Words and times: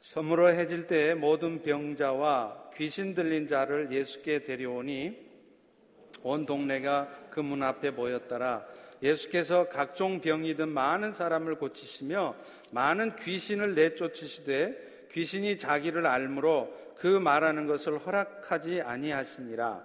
저물어 0.00 0.48
해질 0.48 0.88
때 0.88 1.14
모든 1.14 1.62
병자와 1.62 2.70
귀신 2.76 3.14
들린 3.14 3.46
자를 3.46 3.92
예수께 3.92 4.40
데려오니 4.40 5.28
온 6.24 6.44
동네가 6.44 7.28
그 7.30 7.40
문 7.40 7.62
앞에 7.62 7.90
모였더라. 7.90 8.66
예수께서 9.00 9.68
각종 9.68 10.20
병이든 10.20 10.68
많은 10.68 11.12
사람을 11.12 11.54
고치시며 11.54 12.34
많은 12.72 13.14
귀신을 13.14 13.76
내쫓으시되 13.76 15.06
귀신이 15.12 15.58
자기를 15.58 16.04
알므로 16.04 16.76
그 16.96 17.06
말하는 17.06 17.68
것을 17.68 17.98
허락하지 17.98 18.80
아니하시니라. 18.80 19.80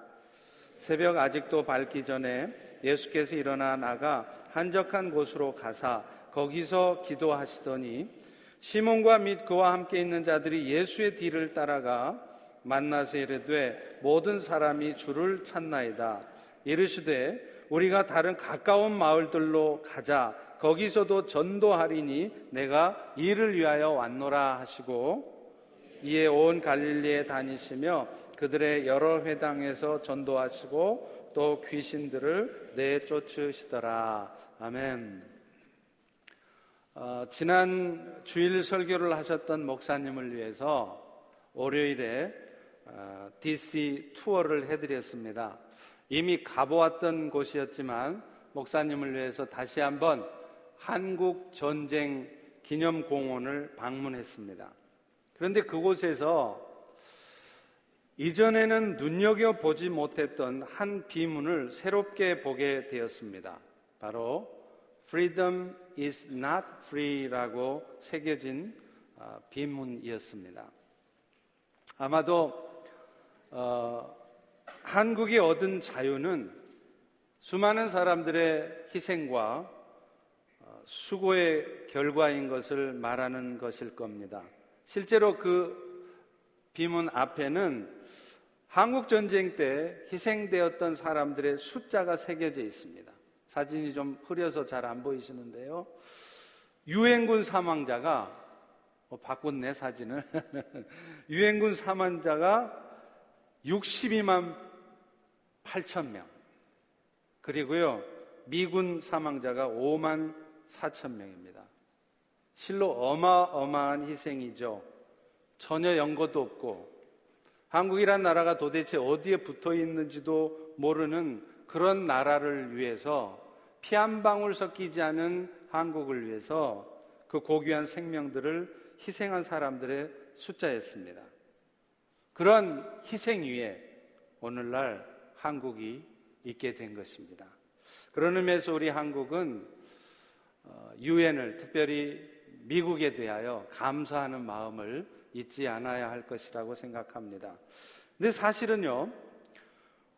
새벽 0.78 1.18
아직도 1.18 1.64
밝기 1.66 2.04
전에 2.04 2.52
예수께서 2.84 3.36
일어나 3.36 3.76
나가 3.76 4.26
한적한 4.54 5.12
곳으로 5.12 5.54
가사 5.54 6.04
거기서 6.32 7.04
기도하시더니 7.08 8.23
시몬과 8.64 9.20
및 9.20 9.44
그와 9.44 9.74
함께 9.74 10.00
있는 10.00 10.24
자들이 10.24 10.72
예수의 10.72 11.16
뒤를 11.16 11.54
따라가 11.54 12.18
만나서 12.64 13.18
이르되 13.18 14.00
모든 14.02 14.40
사람이 14.40 14.96
주를 14.96 15.44
찾나이다. 15.44 16.22
이르시되 16.64 17.66
우리가 17.70 18.08
다른 18.08 18.38
가까운 18.38 18.94
마을들로 18.94 19.82
가자. 19.82 20.34
거기서도 20.60 21.26
전도하리니 21.26 22.48
내가 22.52 23.14
이를 23.18 23.54
위하여 23.54 23.90
왔노라 23.90 24.62
하시고 24.62 25.60
이에 26.02 26.28
온 26.28 26.62
갈릴리에 26.62 27.26
다니시며 27.26 28.08
그들의 28.38 28.88
여러 28.88 29.26
회당에서 29.26 30.02
전도하시고 30.02 31.32
또 31.34 31.62
귀신들을 31.68 32.72
내쫓으시더라. 32.76 34.34
아멘. 34.60 35.33
어, 36.96 37.26
지난 37.32 38.22
주일 38.24 38.62
설교를 38.62 39.18
하셨던 39.18 39.66
목사님을 39.66 40.36
위해서 40.36 41.26
월요일에 41.54 42.32
어, 42.86 43.32
DC 43.40 44.12
투어를 44.14 44.70
해드렸습니다. 44.70 45.58
이미 46.10 46.44
가보았던 46.44 47.32
곳이었지만 47.32 48.22
목사님을 48.52 49.12
위해서 49.16 49.44
다시 49.44 49.80
한번 49.80 50.30
한국 50.78 51.52
전쟁 51.52 52.30
기념공원을 52.62 53.76
방문했습니다. 53.76 54.72
그런데 55.34 55.64
그곳에서 55.64 56.62
이전에는 58.18 58.98
눈여겨보지 58.98 59.90
못했던 59.90 60.62
한 60.62 61.08
비문을 61.08 61.72
새롭게 61.72 62.42
보게 62.42 62.86
되었습니다. 62.86 63.60
바로 64.00 64.48
Freedom 65.08 65.76
is 65.98 66.28
not 66.32 66.66
free라고 66.86 67.84
새겨진 68.00 68.74
어, 69.16 69.40
비문이었습니다. 69.50 70.72
아마도 71.98 72.86
어, 73.52 74.16
한국이 74.82 75.38
얻은 75.38 75.82
자유는 75.82 76.52
수많은 77.40 77.88
사람들의 77.88 78.88
희생과 78.94 79.70
어, 80.60 80.82
수고의 80.86 81.88
결과인 81.88 82.48
것을 82.48 82.94
말하는 82.94 83.58
것일 83.58 83.96
겁니다. 83.96 84.44
실제로 84.86 85.38
그 85.38 85.94
비문 86.74 87.10
앞에는 87.14 88.04
한국 88.68 89.08
전쟁 89.08 89.56
때 89.56 90.04
희생되었던 90.12 90.96
사람들의 90.96 91.60
숫자가 91.60 92.18
새겨져 92.18 92.62
있습니다. 92.62 93.13
사진이 93.54 93.94
좀 93.94 94.18
흐려서 94.26 94.66
잘 94.66 94.84
안 94.84 95.04
보이시는데요. 95.04 95.86
유엔군 96.88 97.44
사망자가 97.44 98.42
어, 99.10 99.18
바꿨네 99.18 99.76
사진을. 99.76 100.24
유엔군 101.30 101.76
사망자가 101.76 102.82
62만 103.64 104.58
8천 105.64 106.08
명. 106.08 106.26
그리고요, 107.42 108.04
미군 108.46 109.00
사망자가 109.00 109.68
5만 109.68 110.34
4천 110.68 111.12
명입니다. 111.12 111.62
실로 112.56 112.92
어마어마한 112.92 114.08
희생이죠. 114.08 114.82
전혀 115.60 115.96
연고도 115.96 116.42
없고, 116.42 116.92
한국이란 117.68 118.24
나라가 118.24 118.58
도대체 118.58 118.98
어디에 118.98 119.38
붙어 119.38 119.76
있는지도 119.76 120.74
모르는 120.78 121.46
그런 121.68 122.06
나라를 122.06 122.76
위해서 122.76 123.43
피 123.84 123.96
한 123.96 124.24
방울 124.24 124.54
섞이지 124.54 125.02
않은 125.02 125.54
한국을 125.70 126.26
위해서 126.26 126.90
그 127.28 127.42
고귀한 127.42 127.86
생명들을 127.86 128.96
희생한 129.06 129.44
사람들의 129.44 130.10
숫자였습니다. 130.38 131.22
그런 132.32 132.90
희생 133.06 133.44
위에 133.44 133.78
오늘날 134.40 135.06
한국이 135.36 136.02
있게 136.46 136.74
된 136.74 136.96
것입니다. 136.96 137.46
그런 138.14 138.38
의미에서 138.38 138.74
우리 138.74 138.88
한국은 138.88 139.68
어, 140.64 140.92
유엔을 140.98 141.58
특별히 141.58 142.22
미국에 142.62 143.14
대하여 143.14 143.68
감사하는 143.70 144.46
마음을 144.46 145.06
잊지 145.34 145.68
않아야 145.68 146.10
할 146.10 146.26
것이라고 146.26 146.74
생각합니다. 146.74 147.58
근데 148.18 148.32
사실은요, 148.32 149.12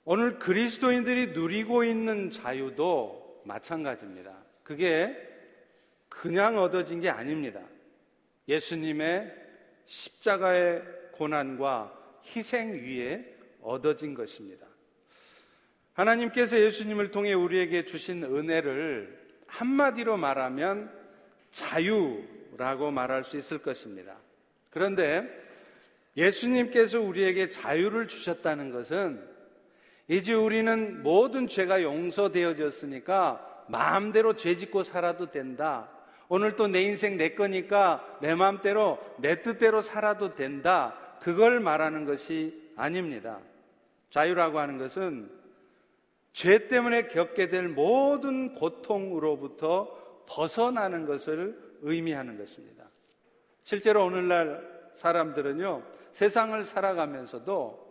오늘 0.04 0.38
그리스도인들이 0.38 1.32
누리고 1.32 1.84
있는 1.84 2.30
자유도 2.30 3.25
마찬가지입니다. 3.46 4.36
그게 4.64 5.16
그냥 6.10 6.58
얻어진 6.58 7.00
게 7.00 7.10
아닙니다. 7.10 7.62
예수님의 8.48 9.34
십자가의 9.86 10.84
고난과 11.14 12.20
희생 12.26 12.74
위에 12.74 13.36
얻어진 13.62 14.14
것입니다. 14.14 14.66
하나님께서 15.94 16.60
예수님을 16.60 17.12
통해 17.12 17.34
우리에게 17.34 17.86
주신 17.86 18.24
은혜를 18.24 19.26
한마디로 19.48 20.18
말하면 20.18 20.92
자유라고 21.52 22.92
말할 22.92 23.24
수 23.24 23.38
있을 23.38 23.60
것입니다. 23.60 24.18
그런데 24.70 25.46
예수님께서 26.18 27.02
우리에게 27.02 27.50
자유를 27.50 28.08
주셨다는 28.08 28.72
것은 28.72 29.35
이제 30.08 30.34
우리는 30.34 31.02
모든 31.02 31.48
죄가 31.48 31.82
용서되어졌으니까 31.82 33.66
마음대로 33.68 34.36
죄 34.36 34.56
짓고 34.56 34.84
살아도 34.84 35.32
된다. 35.32 35.90
오늘 36.28 36.56
또 36.56 36.68
내 36.68 36.84
인생 36.84 37.18
내 37.18 37.36
거니까 37.36 38.18
내 38.22 38.36
마음대로 38.36 39.00
내 39.18 39.42
뜻대로 39.42 39.82
살아도 39.82 40.36
된다. 40.36 40.96
그걸 41.22 41.60
말하는 41.60 42.06
것이 42.06 42.72
아닙니다. 42.76 43.40
자유라고 44.10 44.60
하는 44.60 44.78
것은 44.78 45.30
죄 46.34 46.68
때문에 46.68 47.08
겪게 47.08 47.50
될 47.50 47.68
모든 47.68 48.54
고통으로부터 48.56 50.24
벗어나는 50.28 51.06
것을 51.06 51.78
의미하는 51.82 52.38
것입니다. 52.38 52.86
실제로 53.64 54.06
오늘날 54.06 54.90
사람들은요, 54.94 55.84
세상을 56.12 56.64
살아가면서도 56.64 57.86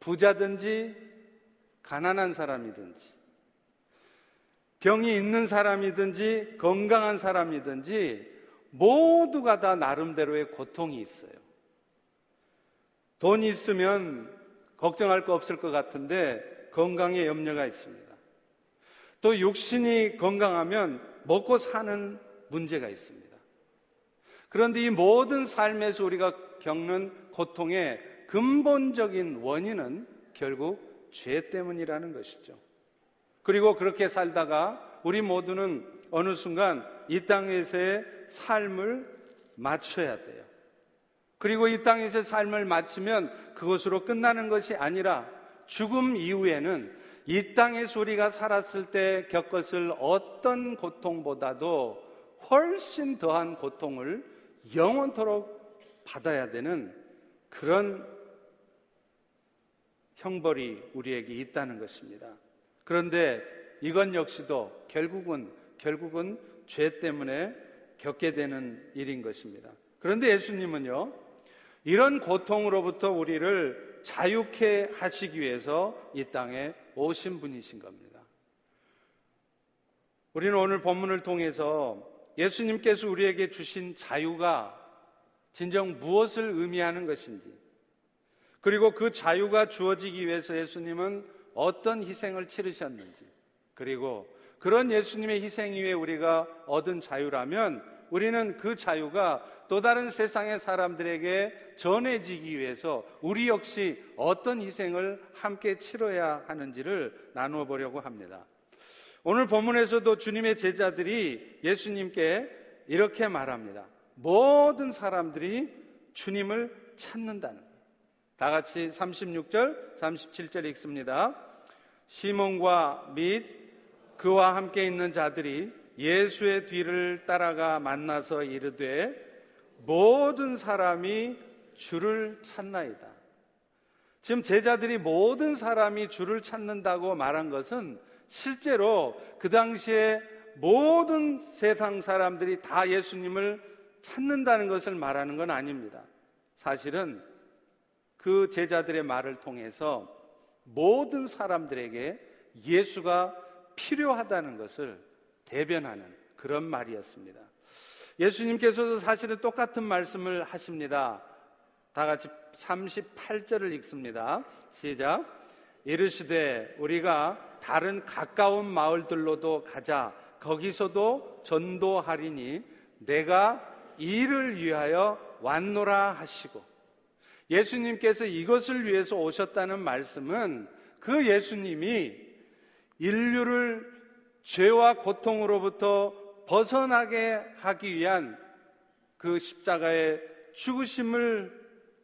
부자든지 0.00 1.11
가난한 1.82 2.32
사람이든지 2.32 3.14
병이 4.80 5.14
있는 5.14 5.46
사람이든지 5.46 6.56
건강한 6.58 7.18
사람이든지 7.18 8.32
모두가 8.70 9.60
다 9.60 9.76
나름대로의 9.76 10.50
고통이 10.50 11.00
있어요. 11.00 11.30
돈이 13.18 13.48
있으면 13.48 14.36
걱정할 14.76 15.24
거 15.24 15.34
없을 15.34 15.56
것 15.56 15.70
같은데 15.70 16.68
건강에 16.72 17.26
염려가 17.26 17.66
있습니다. 17.66 18.12
또 19.20 19.38
육신이 19.38 20.16
건강하면 20.16 21.00
먹고 21.22 21.58
사는 21.58 22.18
문제가 22.48 22.88
있습니다. 22.88 23.36
그런데 24.48 24.82
이 24.82 24.90
모든 24.90 25.46
삶에서 25.46 26.04
우리가 26.04 26.34
겪는 26.58 27.30
고통의 27.30 28.00
근본적인 28.26 29.36
원인은 29.36 30.08
결국 30.34 30.91
죄 31.12 31.48
때문이라는 31.50 32.12
것이죠. 32.12 32.58
그리고 33.42 33.76
그렇게 33.76 34.08
살다가 34.08 35.00
우리 35.04 35.22
모두는 35.22 35.86
어느 36.10 36.34
순간 36.34 36.86
이 37.08 37.26
땅에서의 37.26 38.04
삶을 38.28 39.06
맞춰야 39.54 40.16
돼요. 40.16 40.44
그리고 41.38 41.68
이 41.68 41.82
땅에서 41.82 42.22
삶을 42.22 42.64
마치면 42.64 43.54
그것으로 43.54 44.04
끝나는 44.04 44.48
것이 44.48 44.74
아니라 44.74 45.28
죽음 45.66 46.16
이후에는 46.16 46.96
이 47.26 47.54
땅의 47.54 47.86
우리가 47.96 48.30
살았을 48.30 48.86
때 48.86 49.26
겪었을 49.30 49.94
어떤 49.98 50.76
고통보다도 50.76 52.02
훨씬 52.50 53.18
더한 53.18 53.56
고통을 53.56 54.24
영원토록 54.74 56.04
받아야 56.04 56.50
되는 56.50 56.94
그런 57.48 58.06
형벌이 60.22 60.82
우리에게 60.94 61.34
있다는 61.34 61.78
것입니다. 61.78 62.34
그런데 62.84 63.42
이건 63.80 64.14
역시도 64.14 64.86
결국은 64.88 65.52
결국은 65.78 66.38
죄 66.66 67.00
때문에 67.00 67.54
겪게 67.98 68.32
되는 68.32 68.88
일인 68.94 69.20
것입니다. 69.20 69.70
그런데 69.98 70.28
예수님은요, 70.30 71.12
이런 71.84 72.20
고통으로부터 72.20 73.10
우리를 73.10 74.00
자유케 74.04 74.90
하시기 74.94 75.40
위해서 75.40 76.10
이 76.14 76.24
땅에 76.24 76.74
오신 76.94 77.40
분이신 77.40 77.80
겁니다. 77.80 78.20
우리는 80.32 80.56
오늘 80.56 80.80
본문을 80.80 81.22
통해서 81.22 82.08
예수님께서 82.38 83.08
우리에게 83.08 83.50
주신 83.50 83.94
자유가 83.96 84.78
진정 85.52 85.98
무엇을 85.98 86.44
의미하는 86.44 87.06
것인지, 87.06 87.61
그리고 88.62 88.92
그 88.92 89.10
자유가 89.10 89.68
주어지기 89.68 90.26
위해서 90.26 90.56
예수님은 90.56 91.26
어떤 91.52 92.02
희생을 92.02 92.46
치르셨는지, 92.46 93.26
그리고 93.74 94.26
그런 94.58 94.90
예수님의 94.90 95.42
희생 95.42 95.74
이후에 95.74 95.92
우리가 95.92 96.46
얻은 96.66 97.00
자유라면 97.00 97.82
우리는 98.10 98.56
그 98.58 98.76
자유가 98.76 99.44
또 99.68 99.80
다른 99.80 100.10
세상의 100.10 100.60
사람들에게 100.60 101.74
전해지기 101.76 102.58
위해서 102.58 103.04
우리 103.20 103.48
역시 103.48 104.00
어떤 104.16 104.60
희생을 104.62 105.20
함께 105.32 105.78
치러야 105.78 106.44
하는지를 106.46 107.30
나누어 107.32 107.64
보려고 107.64 107.98
합니다. 107.98 108.46
오늘 109.24 109.46
본문에서도 109.46 110.18
주님의 110.18 110.58
제자들이 110.58 111.58
예수님께 111.64 112.48
이렇게 112.86 113.26
말합니다. 113.26 113.86
모든 114.14 114.92
사람들이 114.92 115.72
주님을 116.14 116.92
찾는다는. 116.94 117.71
다 118.42 118.50
같이 118.50 118.90
36절, 118.90 120.00
37절 120.00 120.64
읽습니다. 120.70 121.32
시몬과 122.08 123.12
및 123.14 123.46
그와 124.16 124.56
함께 124.56 124.84
있는 124.84 125.12
자들이 125.12 125.72
예수의 125.96 126.66
뒤를 126.66 127.22
따라가 127.24 127.78
만나서 127.78 128.42
이르되 128.42 129.14
모든 129.86 130.56
사람이 130.56 131.38
주를 131.74 132.40
찾나이다. 132.42 133.06
지금 134.22 134.42
제자들이 134.42 134.98
모든 134.98 135.54
사람이 135.54 136.08
주를 136.08 136.42
찾는다고 136.42 137.14
말한 137.14 137.48
것은 137.48 138.00
실제로 138.26 139.22
그 139.38 139.50
당시에 139.50 140.20
모든 140.56 141.38
세상 141.38 142.00
사람들이 142.00 142.60
다 142.60 142.88
예수님을 142.88 143.62
찾는다는 144.02 144.66
것을 144.66 144.96
말하는 144.96 145.36
건 145.36 145.52
아닙니다. 145.52 146.02
사실은 146.56 147.30
그 148.22 148.48
제자들의 148.50 149.02
말을 149.02 149.40
통해서 149.40 150.08
모든 150.62 151.26
사람들에게 151.26 152.20
예수가 152.64 153.36
필요하다는 153.74 154.58
것을 154.58 155.00
대변하는 155.44 156.14
그런 156.36 156.62
말이었습니다. 156.62 157.40
예수님께서도 158.20 158.98
사실은 158.98 159.38
똑같은 159.38 159.82
말씀을 159.82 160.44
하십니다. 160.44 161.20
다 161.92 162.06
같이 162.06 162.28
38절을 162.54 163.72
읽습니다. 163.74 164.44
시작. 164.72 165.24
이르시되 165.84 166.76
우리가 166.78 167.58
다른 167.60 168.04
가까운 168.04 168.66
마을들로도 168.66 169.64
가자. 169.64 170.14
거기서도 170.38 171.42
전도하리니 171.44 172.62
내가 173.00 173.68
이를 173.98 174.56
위하여 174.56 175.18
왔노라 175.40 176.12
하시고 176.12 176.71
예수님께서 177.50 178.24
이것을 178.24 178.86
위해서 178.86 179.16
오셨다는 179.16 179.80
말씀은 179.80 180.68
그 181.00 181.26
예수님이 181.26 182.16
인류를 182.98 183.90
죄와 184.42 184.94
고통으로부터 184.94 186.14
벗어나게 186.46 187.40
하기 187.56 187.94
위한 187.94 188.38
그 189.16 189.38
십자가의 189.38 190.20
죽으심을 190.54 191.52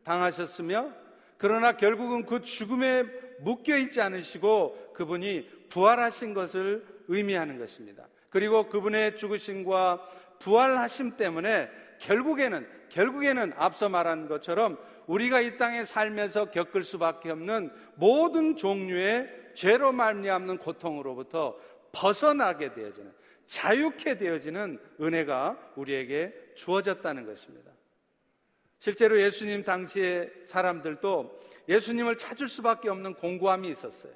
당하셨으며 0.05 0.93
그러나 1.37 1.76
결국은 1.76 2.25
그 2.25 2.43
죽음에 2.43 3.05
묶여 3.40 3.76
있지 3.76 4.00
않으시고 4.00 4.93
그분이 4.94 5.69
부활하신 5.69 6.35
것을 6.35 6.85
의미하는 7.08 7.58
것입니다. 7.58 8.06
그리고 8.31 8.69
그분의 8.69 9.17
죽으심과 9.17 10.08
부활하심 10.38 11.17
때문에 11.17 11.70
결국에는 11.99 12.69
결국에는 12.88 13.52
앞서 13.56 13.88
말한 13.88 14.29
것처럼 14.29 14.79
우리가 15.08 15.40
이 15.40 15.56
땅에 15.56 15.84
살면서 15.84 16.50
겪을 16.50 16.84
수밖에 16.84 17.31
없는 17.31 17.72
모든 17.96 18.56
종류의 18.56 19.52
죄로 19.55 19.90
말미암는 19.90 20.58
고통으로부터 20.58 21.58
벗어나게 21.93 22.72
되어지는 22.75 23.12
자유케 23.46 24.19
되어지는 24.19 24.78
은혜가 25.00 25.72
우리에게 25.76 26.34
주어졌다는 26.55 27.26
것입니다. 27.26 27.72
실제로 28.78 29.20
예수님 29.20 29.64
당시의 29.64 30.31
사람들도 30.44 31.40
예수님을 31.69 32.19
찾을 32.19 32.46
수밖에 32.46 32.88
없는 32.90 33.14
공고함이 33.14 33.69
있었어요. 33.69 34.12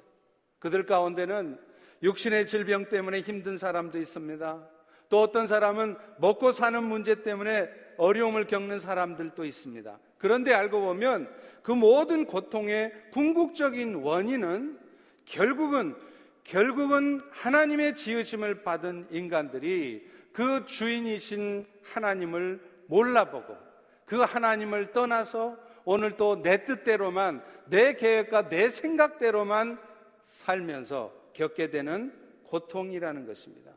그들 0.59 0.85
가운데는 0.85 1.59
육신의 2.03 2.45
질병 2.45 2.87
때문에 2.87 3.21
힘든 3.21 3.57
사람도 3.57 3.97
있습니다. 3.97 4.69
또 5.09 5.21
어떤 5.21 5.47
사람은 5.47 5.97
먹고 6.19 6.51
사는 6.51 6.81
문제 6.83 7.23
때문에 7.23 7.69
어려움을 7.97 8.47
겪는 8.47 8.79
사람들도 8.79 9.45
있습니다. 9.45 9.99
그런데 10.17 10.53
알고 10.53 10.81
보면 10.81 11.29
그 11.61 11.71
모든 11.71 12.25
고통의 12.25 12.93
궁극적인 13.11 13.95
원인은 13.95 14.79
결국은 15.25 15.95
결국은 16.43 17.21
하나님의 17.31 17.95
지으심을 17.95 18.63
받은 18.63 19.07
인간들이 19.11 20.09
그 20.33 20.65
주인이신 20.65 21.65
하나님을 21.83 22.59
몰라보고 22.87 23.55
그 24.05 24.17
하나님을 24.17 24.91
떠나서 24.91 25.57
오늘 25.85 26.15
또 26.17 26.41
내 26.41 26.63
뜻대로만 26.63 27.43
내 27.65 27.93
계획과 27.93 28.49
내 28.49 28.69
생각대로만 28.69 29.77
살면서 30.25 31.13
겪게 31.33 31.69
되는 31.69 32.13
고통이라는 32.45 33.25
것입니다. 33.25 33.71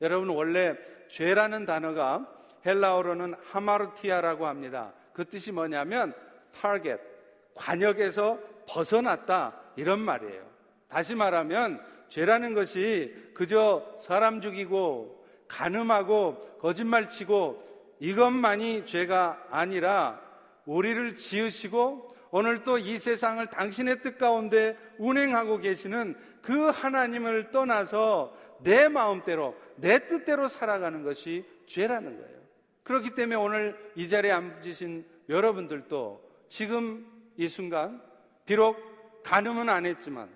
여러분 0.00 0.28
원래 0.30 0.76
죄라는 1.08 1.66
단어가 1.66 2.32
헬라어로는 2.66 3.34
ἁμαρτία라고 3.50 4.46
합니다. 4.46 4.92
그 5.12 5.24
뜻이 5.24 5.52
뭐냐면 5.52 6.12
타겟, 6.52 6.98
과녁에서 7.54 8.38
벗어났다 8.68 9.58
이런 9.76 10.00
말이에요. 10.00 10.44
다시 10.88 11.14
말하면 11.14 11.80
죄라는 12.08 12.54
것이 12.54 13.14
그저 13.34 13.96
사람 13.98 14.40
죽이고 14.40 15.24
간음하고 15.48 16.58
거짓말 16.60 17.08
치고 17.08 17.64
이것만이 18.00 18.84
죄가 18.84 19.46
아니라 19.50 20.20
우리를 20.66 21.16
지으시고 21.16 22.14
오늘 22.30 22.62
또 22.64 22.78
이 22.78 22.98
세상을 22.98 23.46
당신의 23.46 24.02
뜻 24.02 24.18
가운데 24.18 24.76
운행하고 24.98 25.58
계시는 25.58 26.16
그 26.42 26.66
하나님을 26.66 27.50
떠나서 27.50 28.36
내 28.62 28.88
마음대로 28.88 29.56
내 29.76 30.06
뜻대로 30.06 30.48
살아가는 30.48 31.02
것이 31.02 31.44
죄라는 31.66 32.16
거예요. 32.20 32.36
그렇기 32.86 33.10
때문에 33.10 33.34
오늘 33.34 33.92
이 33.96 34.08
자리에 34.08 34.30
앉으신 34.30 35.04
여러분들도 35.28 36.22
지금 36.48 37.04
이 37.36 37.48
순간 37.48 38.00
비록 38.44 38.76
가늠은 39.24 39.68
안 39.68 39.84
했지만 39.86 40.28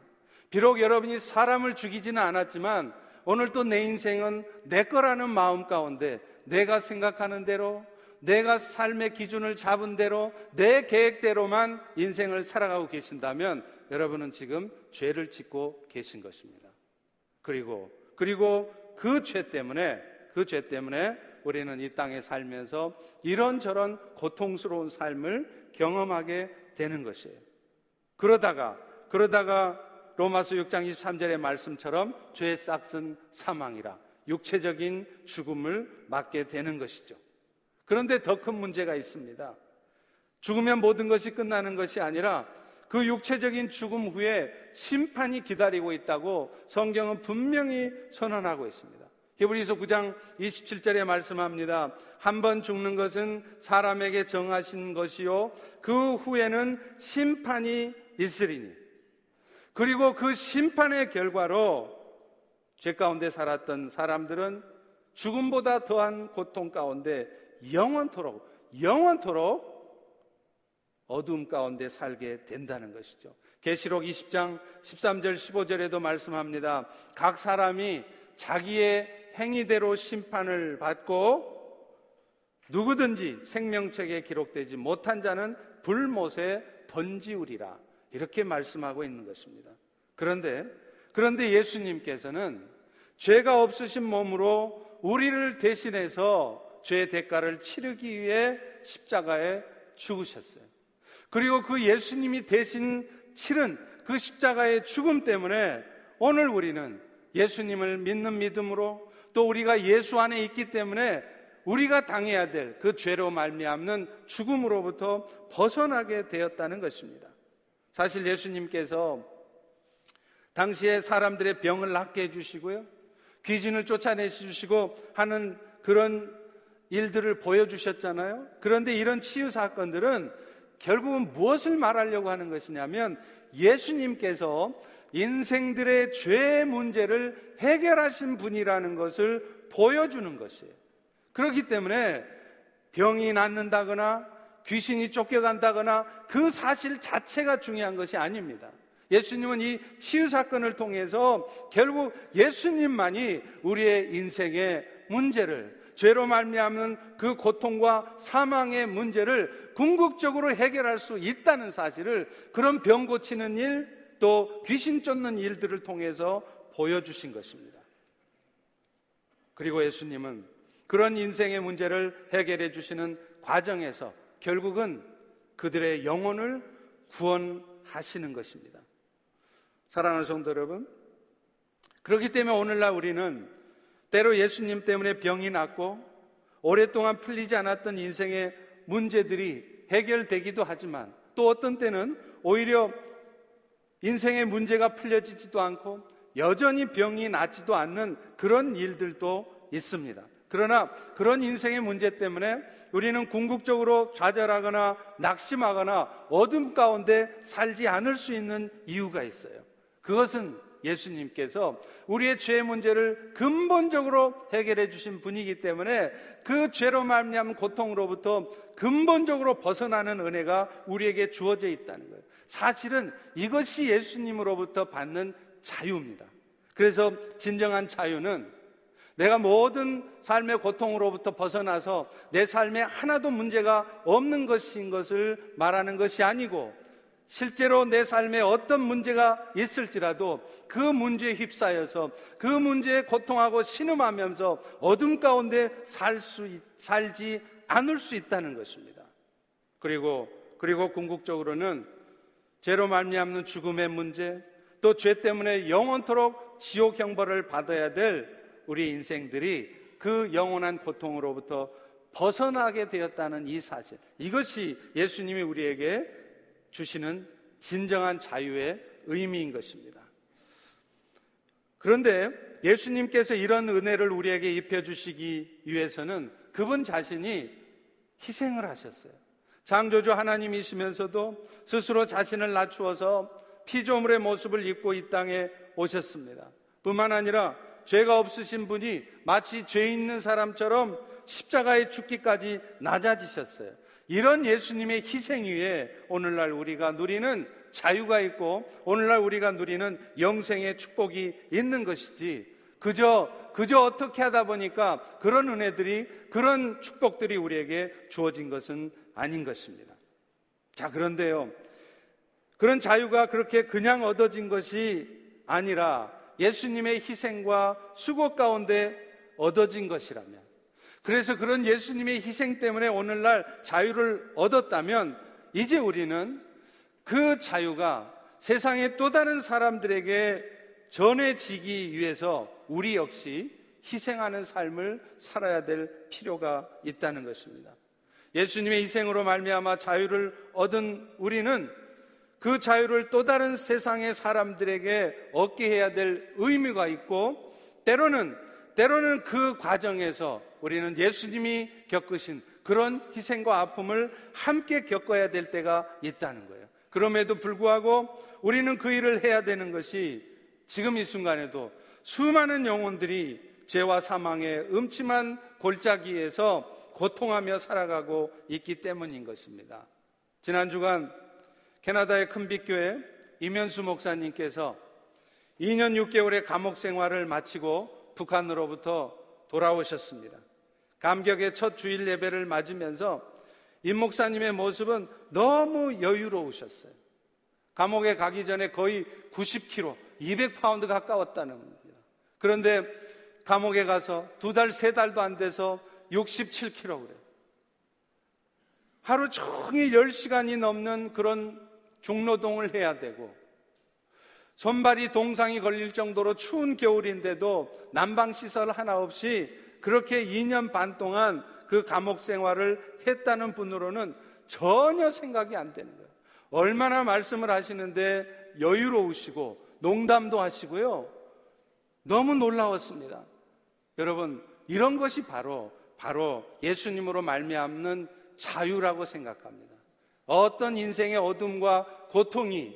비록 0.50 0.80
여러분이 0.80 1.20
사람을 1.20 1.76
죽이지는 1.76 2.20
않았지만 2.20 2.92
오늘 3.24 3.50
또 3.50 3.62
내 3.62 3.84
인생은 3.84 4.44
내 4.64 4.82
거라는 4.82 5.30
마음 5.30 5.68
가운데 5.68 6.18
내가 6.42 6.80
생각하는 6.80 7.44
대로 7.44 7.84
내가 8.18 8.58
삶의 8.58 9.14
기준을 9.14 9.54
잡은 9.54 9.94
대로 9.94 10.32
내 10.52 10.86
계획대로만 10.86 11.80
인생을 11.94 12.42
살아가고 12.42 12.88
계신다면 12.88 13.64
여러분은 13.92 14.32
지금 14.32 14.72
죄를 14.90 15.30
짓고 15.30 15.86
계신 15.88 16.20
것입니다. 16.20 16.68
그리고 17.42 17.92
그리고 18.16 18.74
그 18.96 19.22
죄 19.22 19.48
때문에 19.50 20.02
그 20.34 20.44
죄 20.44 20.66
때문에 20.66 21.16
우리는 21.44 21.80
이 21.80 21.94
땅에 21.94 22.20
살면서 22.20 22.94
이런저런 23.22 23.98
고통스러운 24.14 24.88
삶을 24.88 25.70
경험하게 25.72 26.54
되는 26.74 27.02
것이에요. 27.02 27.38
그러다가 28.16 28.78
그러다가 29.08 29.80
로마서 30.16 30.54
6장 30.56 30.88
23절의 30.88 31.38
말씀처럼 31.38 32.14
죄의 32.34 32.56
싹은 32.56 33.16
사망이라 33.30 33.98
육체적인 34.28 35.06
죽음을 35.24 36.06
맞게 36.08 36.46
되는 36.46 36.78
것이죠. 36.78 37.16
그런데 37.84 38.22
더 38.22 38.36
큰 38.40 38.54
문제가 38.54 38.94
있습니다. 38.94 39.56
죽으면 40.40 40.80
모든 40.80 41.08
것이 41.08 41.32
끝나는 41.32 41.74
것이 41.74 42.00
아니라 42.00 42.46
그 42.88 43.06
육체적인 43.06 43.70
죽음 43.70 44.08
후에 44.08 44.52
심판이 44.72 45.42
기다리고 45.42 45.92
있다고 45.92 46.54
성경은 46.66 47.20
분명히 47.22 47.90
선언하고 48.10 48.66
있습니다. 48.66 48.99
히브리서 49.40 49.76
9장 49.76 50.14
27절에 50.38 51.04
말씀합니다. 51.04 51.94
한 52.18 52.42
번 52.42 52.60
죽는 52.62 52.96
것은 52.96 53.42
사람에게 53.60 54.26
정하신 54.26 54.92
것이요 54.92 55.52
그 55.80 56.16
후에는 56.16 56.78
심판이 56.98 57.94
있으리니 58.18 58.70
그리고 59.72 60.12
그 60.14 60.34
심판의 60.34 61.10
결과로 61.10 61.98
죄 62.76 62.94
가운데 62.94 63.30
살았던 63.30 63.88
사람들은 63.88 64.62
죽음보다 65.14 65.86
더한 65.86 66.28
고통 66.32 66.70
가운데 66.70 67.26
영원토록 67.72 68.46
영원토록 68.78 69.70
어둠 71.06 71.48
가운데 71.48 71.88
살게 71.88 72.44
된다는 72.44 72.92
것이죠. 72.92 73.34
계시록 73.62 74.02
20장 74.02 74.60
13절 74.82 75.34
15절에도 75.34 75.98
말씀합니다. 75.98 76.86
각 77.14 77.38
사람이 77.38 78.04
자기의 78.36 79.19
행위대로 79.36 79.94
심판을 79.94 80.78
받고 80.78 81.58
누구든지 82.68 83.40
생명책에 83.44 84.22
기록되지 84.22 84.76
못한 84.76 85.20
자는 85.20 85.56
불못에 85.82 86.62
던지우리라. 86.86 87.78
이렇게 88.12 88.42
말씀하고 88.44 89.04
있는 89.04 89.24
것입니다. 89.24 89.70
그런데 90.14 90.64
그런데 91.12 91.52
예수님께서는 91.52 92.68
죄가 93.16 93.62
없으신 93.62 94.02
몸으로 94.04 94.86
우리를 95.02 95.58
대신해서 95.58 96.80
죄의 96.82 97.08
대가를 97.08 97.60
치르기 97.60 98.20
위해 98.20 98.58
십자가에 98.82 99.62
죽으셨어요. 99.94 100.64
그리고 101.28 101.62
그 101.62 101.82
예수님이 101.82 102.46
대신 102.46 103.08
치른 103.34 103.78
그 104.04 104.18
십자가의 104.18 104.84
죽음 104.84 105.22
때문에 105.22 105.84
오늘 106.18 106.48
우리는 106.48 107.00
예수님을 107.34 107.98
믿는 107.98 108.38
믿음으로 108.38 109.09
또 109.32 109.48
우리가 109.48 109.82
예수 109.82 110.18
안에 110.18 110.42
있기 110.44 110.70
때문에 110.70 111.22
우리가 111.64 112.06
당해야 112.06 112.50
될 112.50 112.78
그 112.80 112.96
죄로 112.96 113.30
말미암는 113.30 114.08
죽음으로부터 114.26 115.26
벗어나게 115.50 116.28
되었다는 116.28 116.80
것입니다. 116.80 117.28
사실 117.92 118.26
예수님께서 118.26 119.24
당시에 120.54 121.00
사람들의 121.00 121.60
병을 121.60 121.92
낫게 121.92 122.24
해주시고요. 122.24 122.84
귀신을 123.44 123.86
쫓아내주시고 123.86 125.10
하는 125.14 125.58
그런 125.82 126.34
일들을 126.90 127.38
보여주셨잖아요. 127.38 128.46
그런데 128.60 128.94
이런 128.94 129.20
치유 129.20 129.50
사건들은 129.50 130.32
결국은 130.78 131.32
무엇을 131.32 131.76
말하려고 131.76 132.30
하는 132.30 132.48
것이냐면 132.50 133.20
예수님께서 133.54 134.72
인생들의 135.12 136.12
죄 136.12 136.64
문제를 136.64 137.54
해결하신 137.60 138.36
분이라는 138.38 138.94
것을 138.94 139.66
보여주는 139.70 140.36
것이에요. 140.36 140.72
그렇기 141.32 141.64
때문에 141.64 142.24
병이 142.92 143.32
낫는다거나 143.32 144.26
귀신이 144.66 145.10
쫓겨간다거나 145.10 146.04
그 146.28 146.50
사실 146.50 147.00
자체가 147.00 147.60
중요한 147.60 147.96
것이 147.96 148.16
아닙니다. 148.16 148.70
예수님은 149.10 149.60
이 149.60 149.80
치유 149.98 150.28
사건을 150.28 150.76
통해서 150.76 151.46
결국 151.72 152.14
예수님만이 152.34 153.42
우리의 153.62 154.14
인생의 154.14 154.86
문제를 155.08 155.80
죄로 155.96 156.26
말미암는 156.26 156.96
그 157.18 157.34
고통과 157.34 158.14
사망의 158.18 158.86
문제를 158.86 159.72
궁극적으로 159.74 160.54
해결할 160.54 160.98
수 160.98 161.18
있다는 161.18 161.70
사실을 161.70 162.28
그런 162.52 162.82
병 162.82 163.06
고치는 163.06 163.58
일 163.58 163.99
또 164.20 164.62
귀신 164.66 165.02
쫓는 165.02 165.38
일들을 165.38 165.82
통해서 165.82 166.42
보여주신 166.74 167.32
것입니다. 167.32 167.80
그리고 169.54 169.84
예수님은 169.84 170.46
그런 170.86 171.16
인생의 171.16 171.60
문제를 171.60 172.28
해결해 172.32 172.70
주시는 172.70 173.18
과정에서 173.42 174.14
결국은 174.38 175.02
그들의 175.56 176.04
영혼을 176.04 176.62
구원하시는 177.08 178.32
것입니다. 178.32 178.80
사랑하는 179.88 180.24
성도 180.24 180.50
여러분, 180.50 180.88
그렇기 182.02 182.30
때문에 182.30 182.56
오늘날 182.56 182.92
우리는 182.92 183.48
때로 184.10 184.36
예수님 184.36 184.84
때문에 184.84 185.18
병이 185.18 185.50
났고 185.50 185.98
오랫동안 186.62 187.18
풀리지 187.18 187.56
않았던 187.56 187.98
인생의 187.98 188.56
문제들이 188.86 189.86
해결되기도 189.90 190.64
하지만 190.64 191.14
또 191.34 191.48
어떤 191.48 191.78
때는 191.78 192.18
오히려 192.42 192.92
인생의 194.02 194.46
문제가 194.46 194.94
풀려지지도 194.94 195.60
않고 195.60 196.00
여전히 196.36 196.86
병이 196.86 197.28
낫지도 197.28 197.74
않는 197.74 198.16
그런 198.36 198.76
일들도 198.76 199.68
있습니다. 199.72 200.22
그러나 200.48 200.90
그런 201.14 201.42
인생의 201.42 201.80
문제 201.80 202.16
때문에 202.18 202.62
우리는 202.92 203.28
궁극적으로 203.28 204.12
좌절하거나 204.12 204.96
낙심하거나 205.18 206.26
어둠 206.28 206.74
가운데 206.74 207.32
살지 207.42 207.86
않을 207.86 208.16
수 208.16 208.32
있는 208.32 208.68
이유가 208.86 209.22
있어요. 209.22 209.62
그것은 210.02 210.56
예수님께서 210.82 211.80
우리의 212.06 212.38
죄 212.38 212.62
문제를 212.62 213.32
근본적으로 213.34 214.34
해결해 214.52 214.90
주신 214.90 215.20
분이기 215.20 215.60
때문에 215.60 216.10
그 216.42 216.70
죄로 216.72 217.04
말미암은 217.04 217.54
고통으로부터 217.54 218.50
근본적으로 218.74 219.60
벗어나는 219.60 220.20
은혜가 220.20 220.68
우리에게 220.86 221.30
주어져 221.30 221.68
있다는 221.68 222.08
거예요. 222.08 222.22
사실은 222.50 223.12
이것이 223.36 223.88
예수님으로부터 223.90 224.86
받는 224.86 225.34
자유입니다. 225.62 226.26
그래서 226.74 227.12
진정한 227.38 227.86
자유는 227.86 228.52
내가 229.14 229.38
모든 229.38 230.10
삶의 230.22 230.58
고통으로부터 230.58 231.30
벗어나서 231.36 232.10
내 232.32 232.46
삶에 232.46 232.80
하나도 232.80 233.30
문제가 233.30 234.02
없는 234.04 234.46
것인 234.46 234.90
것을 234.90 235.52
말하는 235.56 235.96
것이 235.96 236.24
아니고 236.24 236.74
실제로 237.28 237.84
내 237.84 238.04
삶에 238.04 238.40
어떤 238.40 238.80
문제가 238.80 239.52
있을지라도 239.54 240.40
그 240.66 240.80
문제에 240.80 241.34
휩싸여서 241.34 242.10
그 242.36 242.48
문제에 242.48 243.02
고통하고 243.02 243.62
신음하면서 243.62 244.60
어둠 244.80 245.20
가운데 245.20 245.70
살 245.84 246.18
수, 246.18 246.48
살지 246.78 247.42
않을 247.68 248.00
수 248.00 248.16
있다는 248.16 248.54
것입니다. 248.54 249.02
그리고, 249.78 250.28
그리고 250.58 250.90
궁극적으로는 250.90 251.99
죄로 252.60 252.88
말미암는 252.88 253.46
죽음의 253.46 253.88
문제, 253.88 254.42
또 254.80 254.94
죄 254.94 255.20
때문에 255.20 255.68
영원토록 255.68 256.58
지옥 256.60 256.98
형벌을 256.98 257.48
받아야 257.48 257.92
될 257.92 258.28
우리 258.66 258.88
인생들이 258.88 259.76
그 259.98 260.30
영원한 260.32 260.78
고통으로부터 260.78 261.70
벗어나게 262.12 262.88
되었다는 262.88 263.46
이 263.46 263.60
사실. 263.60 263.98
이것이 264.18 264.78
예수님이 264.96 265.42
우리에게 265.42 266.08
주시는 266.70 267.28
진정한 267.60 268.18
자유의 268.18 268.82
의미인 269.06 269.52
것입니다. 269.52 270.00
그런데 271.78 272.30
예수님께서 272.64 273.34
이런 273.34 273.68
은혜를 273.68 274.10
우리에게 274.10 274.52
입혀주시기 274.54 275.62
위해서는 275.64 276.32
그분 276.52 276.84
자신이 276.84 277.50
희생을 278.22 278.68
하셨어요. 278.68 279.12
창조주 279.64 280.12
하나님이시면서도 280.12 281.48
스스로 281.66 282.06
자신을 282.06 282.52
낮추어서 282.52 283.30
피조물의 283.66 284.18
모습을 284.18 284.66
입고 284.66 284.94
이 284.94 285.08
땅에 285.08 285.48
오셨습니다. 285.76 286.50
뿐만 286.82 287.12
아니라 287.12 287.56
죄가 287.84 288.18
없으신 288.18 288.68
분이 288.68 289.04
마치 289.24 289.66
죄 289.66 289.92
있는 289.92 290.20
사람처럼 290.20 290.98
십자가에 291.26 291.90
죽기까지 291.90 292.60
낮아지셨어요. 292.80 293.72
이런 294.08 294.44
예수님의 294.44 295.02
희생 295.02 295.44
위에 295.44 295.88
오늘날 296.08 296.50
우리가 296.50 296.92
누리는 296.92 297.46
자유가 297.70 298.20
있고 298.20 298.68
오늘날 298.84 299.18
우리가 299.18 299.52
누리는 299.52 299.98
영생의 300.18 300.78
축복이 300.78 301.32
있는 301.52 301.84
것이지 301.84 302.46
그저 302.80 303.30
그저 303.52 303.80
어떻게 303.80 304.22
하다 304.22 304.44
보니까 304.44 305.00
그런 305.20 305.48
은혜들이 305.48 306.06
그런 306.30 306.80
축복들이 306.80 307.36
우리에게 307.36 307.92
주어진 308.08 308.50
것은 308.50 308.90
아닌 309.14 309.44
것입니다. 309.44 309.94
자, 310.74 310.90
그런데요. 310.90 311.50
그런 312.56 312.80
자유가 312.80 313.26
그렇게 313.26 313.66
그냥 313.66 314.04
얻어진 314.04 314.48
것이 314.48 315.08
아니라 315.46 316.12
예수님의 316.38 317.00
희생과 317.00 317.94
수고 317.96 318.34
가운데 318.34 318.96
얻어진 319.36 319.88
것이라면 319.88 320.40
그래서 321.02 321.36
그런 321.36 321.64
예수님의 321.64 322.20
희생 322.20 322.58
때문에 322.58 322.88
오늘날 322.88 323.44
자유를 323.62 324.32
얻었다면 324.34 325.18
이제 325.52 325.78
우리는 325.78 326.44
그 327.04 327.38
자유가 327.40 328.14
세상의 328.38 328.96
또 328.96 329.10
다른 329.10 329.40
사람들에게 329.40 330.44
전해지기 330.90 331.92
위해서 331.92 332.50
우리 332.68 332.96
역시 332.96 333.58
희생하는 333.84 334.44
삶을 334.44 335.00
살아야 335.18 335.64
될 335.64 336.08
필요가 336.10 336.68
있다는 336.84 337.24
것입니다. 337.24 337.74
예수님의 338.34 338.82
희생으로 338.82 339.24
말미암아 339.24 339.76
자유를 339.76 340.34
얻은 340.52 341.08
우리는 341.18 341.70
그 342.38 342.58
자유를 342.58 343.10
또 343.10 343.24
다른 343.24 343.56
세상의 343.56 344.14
사람들에게 344.14 345.30
얻게 345.32 345.70
해야 345.70 345.92
될 345.92 346.32
의미가 346.36 346.86
있고 346.86 347.54
때로는 347.84 348.36
때로는 348.74 349.24
그 349.24 349.58
과정에서 349.58 350.42
우리는 350.60 350.96
예수님이 350.96 351.70
겪으신 351.88 352.42
그런 352.62 353.02
희생과 353.16 353.60
아픔을 353.60 354.12
함께 354.32 354.84
겪어야 354.84 355.30
될 355.30 355.50
때가 355.50 355.86
있다는 356.02 356.48
거예요. 356.48 356.66
그럼에도 356.88 357.34
불구하고 357.36 358.08
우리는 358.42 358.78
그 358.78 358.92
일을 358.92 359.24
해야 359.24 359.42
되는 359.42 359.70
것이 359.72 360.26
지금 360.66 360.96
이 360.96 361.04
순간에도 361.04 361.72
수많은 362.02 362.64
영혼들이 362.64 363.40
죄와 363.66 364.00
사망의 364.00 364.68
음침한 364.72 365.38
골짜기에서 365.58 366.79
고통하며 367.00 367.56
살아가고 367.56 368.30
있기 368.48 368.82
때문인 368.82 369.24
것입니다. 369.24 369.86
지난 370.42 370.68
주간 370.68 371.10
캐나다의 371.80 372.28
큰빛교회 372.28 372.98
이면수 373.40 373.82
목사님께서 373.84 374.76
2년 375.58 375.98
6개월의 375.98 376.44
감옥 376.44 376.76
생활을 376.76 377.24
마치고 377.24 378.12
북한으로부터 378.16 379.16
돌아오셨습니다. 379.48 380.36
감격의 380.98 381.54
첫 381.54 381.78
주일 381.78 382.06
예배를 382.06 382.44
맞으면서 382.44 383.26
임 383.82 383.96
목사님의 383.96 384.52
모습은 384.52 385.08
너무 385.30 386.02
여유로우셨어요. 386.02 386.92
감옥에 387.74 388.16
가기 388.16 388.44
전에 388.44 388.72
거의 388.72 389.06
90kg, 389.32 389.96
200파운드 390.20 390.86
가까웠다는 390.86 391.58
겁니다. 391.58 391.96
그런데 392.36 392.84
감옥에 393.46 393.86
가서 393.86 394.28
두 394.38 394.52
달, 394.52 394.70
세 394.70 394.92
달도 394.92 395.22
안 395.22 395.38
돼서 395.38 395.80
67kg 396.12 396.82
그래요. 396.82 397.20
하루 399.02 399.30
종일 399.30 399.92
10시간이 399.92 400.58
넘는 400.58 401.12
그런 401.12 401.68
중노동을 402.00 402.74
해야 402.74 402.98
되고 402.98 403.34
손발이 404.56 405.12
동상이 405.12 405.60
걸릴 405.60 405.92
정도로 405.92 406.34
추운 406.34 406.76
겨울인데도 406.76 407.90
난방 407.92 408.32
시설 408.32 408.70
하나 408.70 408.98
없이 408.98 409.50
그렇게 409.80 410.24
2년 410.26 410.70
반 410.70 410.98
동안 410.98 411.44
그 411.66 411.84
감옥 411.84 412.20
생활을 412.20 412.98
했다는 413.06 413.54
분으로는 413.54 414.14
전혀 414.46 415.10
생각이 415.10 415.56
안 415.56 415.72
되는 415.72 415.96
거예요. 415.96 416.10
얼마나 416.50 417.04
말씀을 417.04 417.50
하시는데 417.50 418.54
여유로우시고 418.60 419.66
농담도 419.78 420.40
하시고요. 420.40 421.08
너무 422.02 422.34
놀라웠습니다. 422.34 423.24
여러분, 423.98 424.44
이런 424.66 424.98
것이 424.98 425.22
바로 425.24 425.72
바로 426.00 426.46
예수님으로 426.62 427.20
말미암는 427.20 428.08
자유라고 428.38 429.04
생각합니다. 429.04 429.76
어떤 430.24 430.78
인생의 430.78 431.16
어둠과 431.16 432.06
고통이 432.08 432.74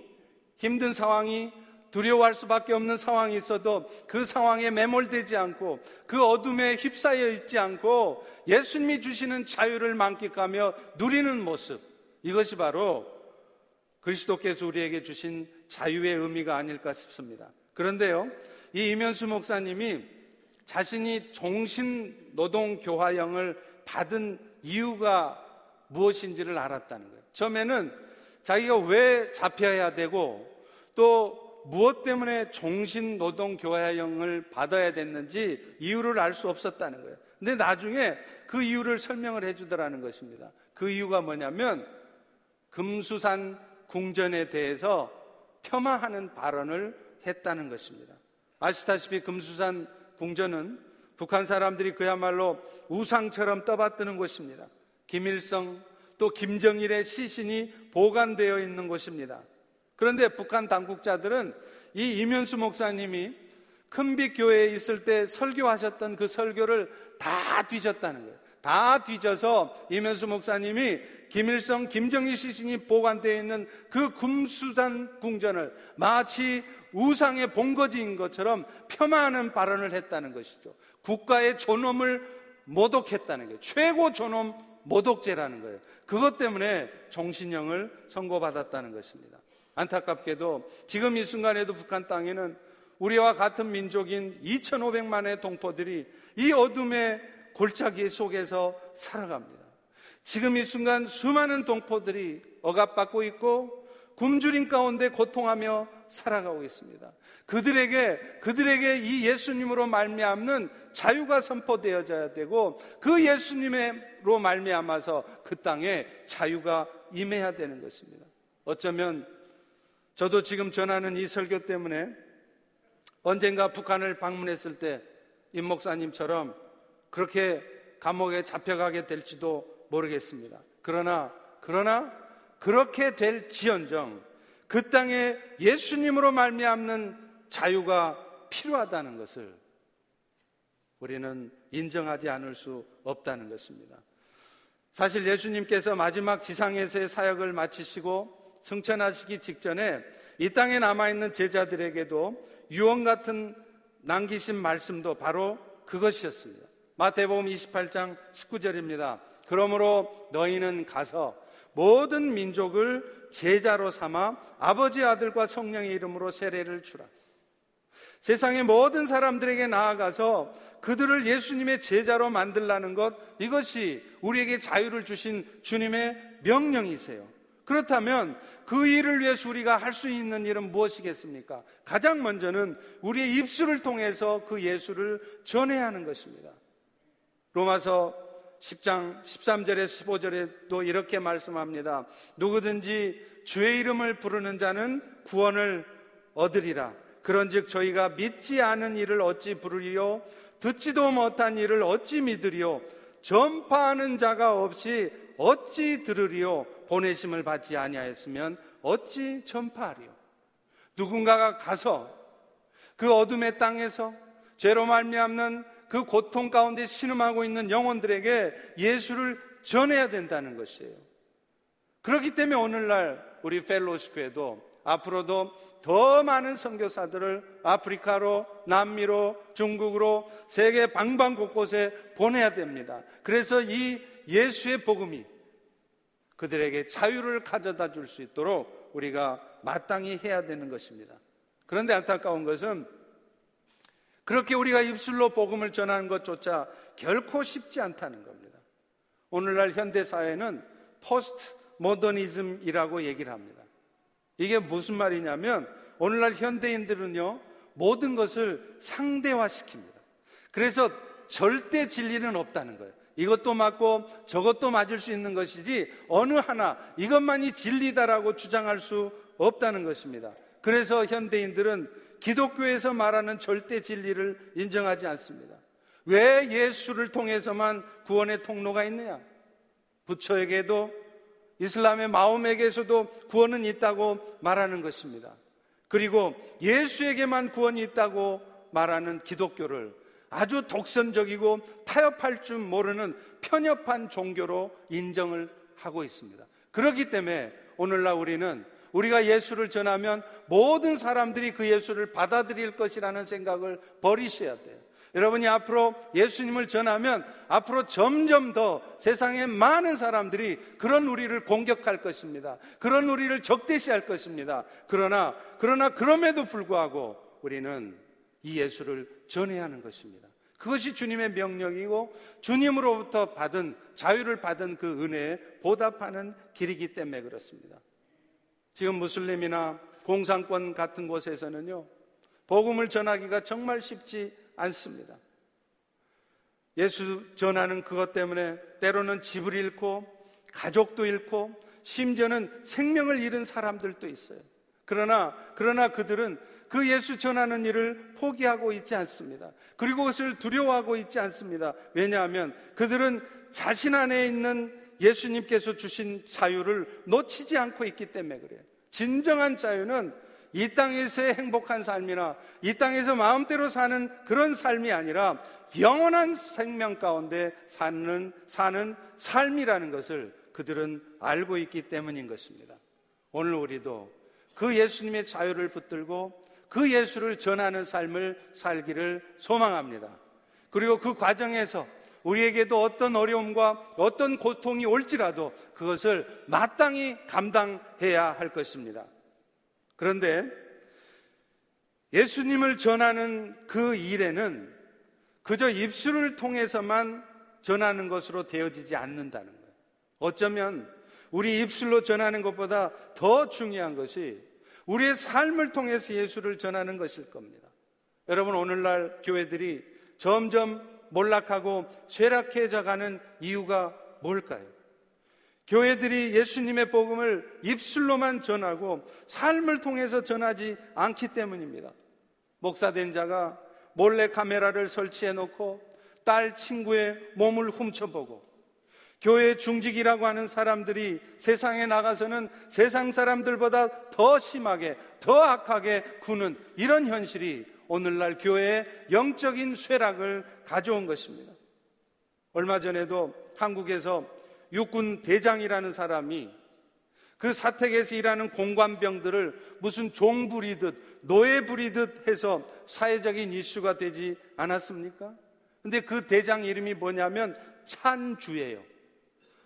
힘든 0.59 0.93
상황이 0.93 1.51
두려워할 1.91 2.35
수밖에 2.35 2.75
없는 2.75 2.99
상황이 2.99 3.35
있어도 3.37 3.89
그 4.07 4.27
상황에 4.27 4.71
매몰되지 4.71 5.37
않고 5.37 5.81
그 6.07 6.23
어둠에 6.23 6.75
휩싸여 6.75 7.31
있지 7.31 7.59
않고 7.59 8.27
예수님이 8.47 9.01
주시는 9.01 9.47
자유를 9.47 9.95
만끽하며 9.95 10.75
누리는 10.99 11.41
모습 11.41 11.81
이것이 12.23 12.57
바로 12.57 13.07
그리스도께서 14.01 14.67
우리에게 14.67 15.03
주신 15.03 15.49
자유의 15.69 16.17
의미가 16.17 16.57
아닐까 16.57 16.93
싶습니다. 16.93 17.49
그런데요, 17.73 18.31
이 18.75 18.91
이면수 18.91 19.29
목사님이 19.29 20.05
자신이 20.67 21.33
종신 21.33 22.24
노동 22.35 22.81
교화형을 22.81 23.61
받은 23.85 24.39
이유가 24.63 25.41
무엇인지를 25.89 26.57
알았다는 26.59 27.09
거예요. 27.09 27.23
처음에는 27.33 27.93
자기가 28.43 28.77
왜 28.79 29.33
잡혀야 29.33 29.95
되고 29.95 30.53
또 30.95 31.63
무엇 31.67 32.03
때문에 32.03 32.51
종신 32.51 33.17
노동 33.17 33.57
교화형을 33.57 34.51
받아야 34.51 34.93
됐는지 34.93 35.77
이유를 35.81 36.19
알 36.19 36.35
수 36.35 36.49
없었다는 36.49 37.03
거예요. 37.03 37.17
근데 37.39 37.57
나중에 37.57 38.17
그 38.47 38.63
이유를 38.63 38.99
설명을 38.99 39.45
해 39.45 39.55
주더라는 39.55 40.01
것입니다. 40.01 40.51
그 40.75 40.91
이유가 40.91 41.21
뭐냐면 41.21 41.87
금수산 42.71 43.59
궁전에 43.87 44.51
대해서 44.51 45.11
폄하하는 45.63 46.35
발언을 46.35 46.97
했다는 47.27 47.69
것입니다. 47.71 48.15
아시다시피 48.61 49.21
금수산 49.21 49.87
궁전은 50.19 50.79
북한 51.17 51.47
사람들이 51.47 51.95
그야말로 51.95 52.61
우상처럼 52.89 53.65
떠받드는 53.65 54.17
곳입니다. 54.17 54.67
김일성 55.07 55.83
또 56.19 56.31
김정일의 56.31 57.05
시신이 57.05 57.91
보관되어 57.93 58.61
있는 58.61 58.89
곳입니다. 58.89 59.43
그런데 59.97 60.29
북한 60.29 60.69
당국자들은 60.69 61.55
이 61.95 62.21
이면수 62.21 62.57
목사님이 62.57 63.35
큰빛 63.89 64.37
교회에 64.37 64.67
있을 64.69 65.05
때 65.05 65.27
설교하셨던 65.27 66.17
그 66.17 66.27
설교를 66.27 66.91
다 67.19 67.63
뒤졌다는 67.69 68.23
거예요. 68.23 68.44
다 68.65 69.05
뒤져서 69.05 69.89
이면수 69.91 70.27
목사님이 70.27 70.99
김일성, 71.29 71.87
김정일 71.87 72.35
시신이 72.35 72.87
보관되어 72.87 73.37
있는 73.37 73.69
그 73.91 74.15
금수산 74.15 75.21
궁전을 75.21 75.77
마치 75.97 76.65
우상의 76.95 77.49
본거지인 77.49 78.17
것처럼 78.17 78.65
폄하하는 78.89 79.53
발언을 79.53 79.93
했다는 79.93 80.33
것이죠. 80.33 80.75
국가의 81.03 81.59
존엄을 81.59 82.27
모독했다는 82.65 83.47
거예요. 83.47 83.61
최고 83.61 84.15
존엄 84.15 84.55
모독죄라는 84.85 85.61
거예요. 85.61 85.79
그것 86.07 86.39
때문에 86.39 86.91
정신형을 87.11 87.93
선고받았다는 88.09 88.93
것입니다. 88.93 89.37
안타깝게도 89.75 90.71
지금 90.87 91.19
이 91.19 91.25
순간에도 91.25 91.75
북한 91.75 92.09
땅에는 92.09 92.57
우리와 92.99 93.35
같은 93.35 93.71
민족인 93.71 94.41
2,500만의 94.43 95.43
동포들이 95.43 96.07
이 96.37 96.53
어둠의 96.53 97.34
골짜기 97.55 98.09
속에서 98.09 98.79
살아갑니다. 98.95 99.65
지금 100.23 100.57
이 100.57 100.63
순간 100.63 101.07
수많은 101.07 101.65
동포들이 101.65 102.43
억압받고 102.63 103.23
있고 103.25 103.89
굶주린 104.17 104.69
가운데 104.69 105.09
고통하며 105.09 105.89
살아가고 106.09 106.63
있습니다. 106.63 107.13
그들에게 107.47 108.39
그들에게 108.41 108.99
이 108.99 109.27
예수님으로 109.27 109.87
말미암는 109.87 110.71
자유가 110.93 111.41
선포되어져야 111.41 112.33
되고 112.33 112.79
그 113.01 113.25
예수님으로 113.27 114.39
말미암아서 114.39 115.25
그 115.43 115.57
땅에 115.57 116.07
자유가 116.27 116.89
임해야 117.13 117.57
되는 117.57 117.83
것입니다. 117.83 118.25
어쩌면 118.65 119.27
저도 120.15 120.43
지금 120.43 120.71
전하는 120.71 121.17
이 121.17 121.27
설교 121.27 121.67
때문에 121.67 122.15
언젠가 123.23 123.73
북한을 123.73 124.19
방문했을 124.19 124.79
때 124.79 125.15
임 125.55 125.67
목사님처럼 125.67 126.53
그렇게 127.15 127.63
감옥에 128.01 128.43
잡혀가게 128.43 129.07
될지도 129.07 129.87
모르겠습니다. 129.89 130.61
그러나 130.83 131.33
그러나 131.61 132.13
그렇게 132.59 133.15
될 133.15 133.49
지연정 133.49 134.21
그 134.67 134.91
땅에 134.91 135.39
예수님으로 135.61 136.33
말미암는 136.33 137.17
자유가 137.51 138.19
필요하다는 138.51 139.17
것을 139.17 139.57
우리는 140.99 141.53
인정하지 141.71 142.29
않을 142.31 142.57
수 142.57 142.85
없다는 143.05 143.49
것입니다. 143.49 143.97
사실 144.91 145.25
예수님께서 145.25 145.95
마지막 145.95 146.43
지상에서의 146.43 147.09
사역을 147.09 147.53
마치시고 147.53 148.61
승천하시기 148.65 149.39
직전에 149.39 150.03
이 150.39 150.51
땅에 150.51 150.81
남아있는 150.81 151.33
제자들에게도 151.33 152.49
유언 152.73 153.05
같은 153.05 153.55
남기신 154.01 154.57
말씀도 154.57 155.15
바로 155.15 155.59
그것이었습니다. 155.87 156.74
마태복음 156.97 157.47
28장 157.47 158.17
19절입니다. 158.33 159.21
그러므로 159.47 160.29
너희는 160.33 160.87
가서 160.87 161.37
모든 161.73 162.35
민족을 162.35 163.29
제자로 163.33 163.91
삼아 163.91 164.37
아버지 164.59 165.03
아들과 165.03 165.47
성령의 165.47 165.91
이름으로 165.91 166.31
세례를 166.31 166.83
주라. 166.83 167.05
세상의 168.21 168.63
모든 168.63 169.07
사람들에게 169.07 169.67
나아가서 169.67 170.55
그들을 170.81 171.27
예수님의 171.27 171.81
제자로 171.81 172.31
만들라는 172.31 172.95
것, 172.95 173.15
이것이 173.39 174.03
우리에게 174.21 174.61
자유를 174.61 175.05
주신 175.05 175.47
주님의 175.63 176.39
명령이세요. 176.43 177.27
그렇다면 177.65 178.39
그 178.67 178.87
일을 178.87 179.21
위해서 179.21 179.49
우리가 179.49 179.77
할 179.77 179.93
수 179.93 180.09
있는 180.09 180.47
일은 180.47 180.71
무엇이겠습니까? 180.71 181.63
가장 181.85 182.23
먼저는 182.23 182.77
우리의 183.01 183.37
입술을 183.37 183.81
통해서 183.81 184.45
그 184.47 184.61
예수를 184.61 185.21
전해야 185.45 185.87
하는 185.87 186.05
것입니다. 186.05 186.51
로마서 187.55 188.15
10장 188.61 189.23
13절에 189.23 189.87
15절에도 189.87 190.87
이렇게 190.87 191.19
말씀합니다. 191.19 192.07
누구든지 192.37 193.43
주의 193.45 193.79
이름을 193.81 194.15
부르는 194.15 194.59
자는 194.59 195.03
구원을 195.25 195.85
얻으리라. 196.35 196.93
그런즉 197.23 197.69
저희가 197.69 198.11
믿지 198.11 198.61
않은 198.61 198.97
일을 198.97 199.23
어찌 199.23 199.55
부르리요 199.55 200.23
듣지도 200.61 201.11
못한 201.11 201.57
일을 201.57 201.83
어찌 201.83 202.21
믿으리요 202.21 202.83
전파하는 203.23 204.19
자가 204.19 204.63
없이 204.63 205.11
어찌 205.39 206.03
들으리요 206.03 206.67
보내심을 206.89 207.43
받지 207.43 207.77
아니하였으면 207.77 208.59
어찌 208.83 209.43
전파하리요 209.45 210.15
누군가가 210.97 211.57
가서 211.57 212.15
그 212.97 213.13
어둠의 213.13 213.59
땅에서 213.59 214.13
죄로 214.59 214.85
말미암는 214.85 215.65
그 215.89 216.05
고통 216.05 216.51
가운데 216.51 216.87
신음하고 216.87 217.45
있는 217.45 217.71
영혼들에게 217.71 218.75
예수를 218.79 219.39
전해야 219.63 220.09
된다는 220.09 220.57
것이에요. 220.57 220.95
그렇기 222.03 222.33
때문에 222.33 222.61
오늘날 222.61 223.39
우리 223.43 223.65
펠로스교회도 223.65 224.75
앞으로도 224.85 225.53
더 225.83 226.23
많은 226.23 226.57
선교사들을 226.57 227.61
아프리카로, 227.63 228.47
남미로, 228.67 229.43
중국으로 229.55 230.31
세계 230.49 230.87
방방 230.87 231.35
곳곳에 231.35 231.91
보내야 232.17 232.55
됩니다. 232.55 233.03
그래서 233.23 233.61
이 233.63 234.01
예수의 234.29 234.85
복음이 234.85 235.25
그들에게 236.37 236.89
자유를 236.89 237.45
가져다 237.45 237.93
줄 237.93 238.07
수 238.07 238.23
있도록 238.23 238.91
우리가 238.95 239.41
마땅히 239.63 240.19
해야 240.23 240.43
되는 240.43 240.69
것입니다. 240.69 241.15
그런데 241.67 241.95
안타까운 241.95 242.45
것은 242.45 242.87
그렇게 244.25 244.55
우리가 244.55 244.81
입술로 244.81 245.31
복음을 245.31 245.73
전하는 245.73 246.09
것조차 246.09 246.67
결코 246.97 247.43
쉽지 247.43 247.81
않다는 247.81 248.25
겁니다. 248.25 248.59
오늘날 249.31 249.73
현대 249.73 250.05
사회는 250.05 250.65
포스트 251.01 251.55
모더니즘이라고 251.79 253.03
얘기를 253.03 253.33
합니다. 253.33 253.63
이게 254.39 254.59
무슨 254.59 254.97
말이냐면 254.97 255.69
오늘날 255.99 256.33
현대인들은요 256.35 257.41
모든 257.75 258.17
것을 258.17 258.77
상대화시킵니다. 258.81 259.95
그래서 260.51 260.91
절대 261.29 261.89
진리는 261.89 262.35
없다는 262.37 262.79
거예요. 262.79 262.93
이것도 263.17 263.55
맞고 263.55 264.27
저것도 264.27 264.71
맞을 264.71 264.99
수 264.99 265.13
있는 265.13 265.35
것이지 265.35 265.93
어느 266.09 266.35
하나 266.35 266.79
이것만이 266.97 267.53
진리다라고 267.53 268.37
주장할 268.37 268.81
수 268.81 269.13
없다는 269.39 269.85
것입니다. 269.85 270.33
그래서 270.61 271.05
현대인들은 271.05 271.91
기독교에서 272.25 272.95
말하는 272.95 273.39
절대 273.39 273.81
진리를 273.81 274.53
인정하지 274.55 275.07
않습니다. 275.09 275.57
왜 276.07 276.49
예수를 276.51 277.09
통해서만 277.09 277.85
구원의 278.07 278.43
통로가 278.43 278.85
있느냐? 278.85 279.21
부처에게도 280.07 280.91
이슬람의 281.59 282.09
마음에게서도 282.09 283.09
구원은 283.29 283.67
있다고 283.67 284.39
말하는 284.41 284.81
것입니다. 284.81 285.35
그리고 285.89 286.35
예수에게만 286.63 287.53
구원이 287.53 287.83
있다고 287.83 288.41
말하는 288.71 289.23
기독교를 289.23 289.95
아주 290.31 290.63
독선적이고 290.63 291.85
타협할 291.85 292.43
줄 292.43 292.59
모르는 292.59 293.15
편협한 293.43 294.09
종교로 294.09 294.75
인정을 294.89 295.51
하고 295.77 296.03
있습니다. 296.03 296.43
그렇기 296.71 297.11
때문에 297.11 297.53
오늘날 297.77 298.15
우리는 298.15 298.65
우리가 298.95 299.27
예수를 299.27 299.69
전하면 299.71 300.23
모든 300.47 300.97
사람들이 300.97 301.53
그 301.53 301.69
예수를 301.69 302.13
받아들일 302.13 302.77
것이라는 302.77 303.25
생각을 303.27 303.79
버리셔야 304.01 304.57
돼요. 304.63 304.79
여러분이 305.15 305.47
앞으로 305.47 305.95
예수님을 306.15 306.67
전하면 306.67 307.25
앞으로 307.47 307.87
점점 307.87 308.53
더 308.53 308.83
세상에 308.99 309.47
많은 309.47 309.97
사람들이 309.97 310.57
그런 310.79 311.07
우리를 311.07 311.45
공격할 311.45 312.03
것입니다. 312.03 312.59
그런 312.81 313.09
우리를 313.09 313.41
적대시할 313.43 314.07
것입니다. 314.07 314.65
그러나, 314.89 315.37
그러나 315.59 315.91
그럼에도 315.91 316.45
불구하고 316.45 317.17
우리는 317.43 317.97
이 318.43 318.61
예수를 318.61 319.09
전해야 319.29 319.65
하는 319.65 319.83
것입니다. 319.83 320.29
그것이 320.59 320.95
주님의 320.95 321.33
명령이고 321.33 322.15
주님으로부터 322.41 323.35
받은 323.35 323.77
자유를 323.95 324.41
받은 324.41 324.77
그 324.77 325.05
은혜에 325.05 325.39
보답하는 325.63 326.35
길이기 326.55 326.93
때문에 326.93 327.23
그렇습니다. 327.23 327.79
지금 328.75 328.97
무슬림이나 328.97 329.79
공산권 330.05 330.75
같은 330.75 331.09
곳에서는요, 331.09 331.87
복음을 332.47 332.89
전하기가 332.89 333.41
정말 333.41 333.81
쉽지 333.81 334.37
않습니다. 334.57 335.17
예수 336.77 337.23
전하는 337.37 337.83
그것 337.83 338.13
때문에 338.13 338.59
때로는 338.81 339.23
집을 339.23 339.55
잃고 339.55 340.07
가족도 340.53 341.07
잃고 341.07 341.55
심지어는 341.83 342.63
생명을 342.65 343.21
잃은 343.21 343.45
사람들도 343.45 344.09
있어요. 344.09 344.41
그러나, 344.85 345.35
그러나 345.55 345.89
그들은 345.89 346.39
그 346.69 346.89
예수 346.91 347.19
전하는 347.19 347.65
일을 347.65 348.15
포기하고 348.19 348.73
있지 348.73 348.95
않습니다. 348.97 349.53
그리고 349.77 349.99
그것을 349.99 350.39
두려워하고 350.39 350.97
있지 350.97 351.21
않습니다. 351.21 351.73
왜냐하면 351.95 352.55
그들은 352.75 353.21
자신 353.53 353.95
안에 353.95 354.27
있는 354.27 354.84
예수님께서 355.01 355.77
주신 355.77 356.25
자유를 356.25 357.03
놓치지 357.05 357.57
않고 357.57 357.85
있기 357.85 358.07
때문에 358.07 358.39
그래요. 358.41 358.61
진정한 358.91 359.57
자유는 359.57 360.15
이 360.53 360.69
땅에서의 360.69 361.35
행복한 361.35 361.83
삶이나 361.83 362.37
이 362.63 362.75
땅에서 362.75 363.17
마음대로 363.17 363.69
사는 363.69 364.09
그런 364.25 364.55
삶이 364.55 364.93
아니라 364.93 365.43
영원한 365.81 366.37
생명 366.37 366.99
가운데 367.01 367.53
사는, 367.67 368.33
사는 368.47 368.95
삶이라는 369.17 369.91
것을 369.91 370.33
그들은 370.53 371.03
알고 371.19 371.59
있기 371.59 371.83
때문인 371.83 372.29
것입니다. 372.29 372.77
오늘 373.33 373.55
우리도 373.55 374.13
그 374.55 374.77
예수님의 374.77 375.27
자유를 375.27 375.71
붙들고 375.71 376.41
그 376.69 376.93
예수를 376.93 377.39
전하는 377.41 377.85
삶을 377.85 378.41
살기를 378.53 379.23
소망합니다. 379.39 380.17
그리고 380.71 380.99
그 380.99 381.15
과정에서 381.15 381.87
우리에게도 382.25 382.83
어떤 382.83 383.15
어려움과 383.17 383.93
어떤 383.97 384.39
고통이 384.39 384.87
올지라도 384.87 385.53
그것을 385.75 386.27
마땅히 386.47 387.17
감당해야 387.27 388.33
할 388.33 388.49
것입니다. 388.49 389.07
그런데 389.97 390.51
예수님을 392.13 392.79
전하는 392.79 393.55
그 393.67 393.95
일에는 393.95 394.73
그저 395.43 395.69
입술을 395.69 396.37
통해서만 396.37 397.25
전하는 397.63 398.09
것으로 398.09 398.47
되어지지 398.47 398.97
않는다는 398.97 399.47
거예요. 399.47 399.73
어쩌면 400.19 400.91
우리 401.31 401.61
입술로 401.61 402.03
전하는 402.03 402.43
것보다 402.43 402.91
더 403.15 403.49
중요한 403.49 403.95
것이 403.97 404.41
우리의 404.87 405.17
삶을 405.17 405.73
통해서 405.73 406.15
예수를 406.15 406.59
전하는 406.59 406.97
것일 406.97 407.31
겁니다. 407.31 407.69
여러분, 408.29 408.55
오늘날 408.55 409.21
교회들이 409.23 409.85
점점 410.17 410.94
몰락하고 411.15 411.87
쇠락해져 412.09 412.83
가는 412.83 413.21
이유가 413.41 413.97
뭘까요? 414.21 414.67
교회들이 415.67 416.35
예수님의 416.35 416.91
복음을 416.91 417.61
입술로만 417.63 418.43
전하고 418.43 419.03
삶을 419.29 419.81
통해서 419.81 420.23
전하지 420.23 420.77
않기 420.95 421.29
때문입니다. 421.29 421.93
목사된 422.59 423.13
자가 423.13 423.59
몰래 423.95 424.29
카메라를 424.29 424.89
설치해 424.89 425.33
놓고 425.33 425.81
딸 426.25 426.57
친구의 426.57 427.17
몸을 427.37 427.71
훔쳐보고 427.71 428.45
교회 429.21 429.57
중직이라고 429.57 430.27
하는 430.27 430.49
사람들이 430.49 431.21
세상에 431.39 431.87
나가서는 431.87 432.51
세상 432.69 433.11
사람들보다 433.13 434.11
더 434.11 434.39
심하게, 434.39 434.99
더 435.21 435.41
악하게 435.41 436.03
구는 436.21 436.59
이런 436.77 437.07
현실이 437.07 437.65
오늘날 437.95 438.39
교회의 438.39 438.87
영적인 439.13 439.77
쇠락을 439.77 440.45
가져온 440.65 441.07
것입니다. 441.07 441.53
얼마 442.53 442.81
전에도 442.81 443.33
한국에서 443.57 444.29
육군 444.73 445.23
대장이라는 445.23 445.93
사람이 445.93 446.51
그 447.39 447.53
사택에서 447.53 448.17
일하는 448.17 448.51
공관병들을 448.51 449.77
무슨 449.79 450.13
종 450.13 450.49
부리듯 450.49 451.21
노예 451.23 451.61
부리듯 451.61 452.27
해서 452.27 452.69
사회적인 452.87 453.53
이슈가 453.53 453.97
되지 453.97 454.35
않았습니까? 454.57 455.33
근데 455.81 456.01
그 456.01 456.27
대장 456.27 456.65
이름이 456.65 456.95
뭐냐면 456.95 457.57
찬주예요. 457.85 458.83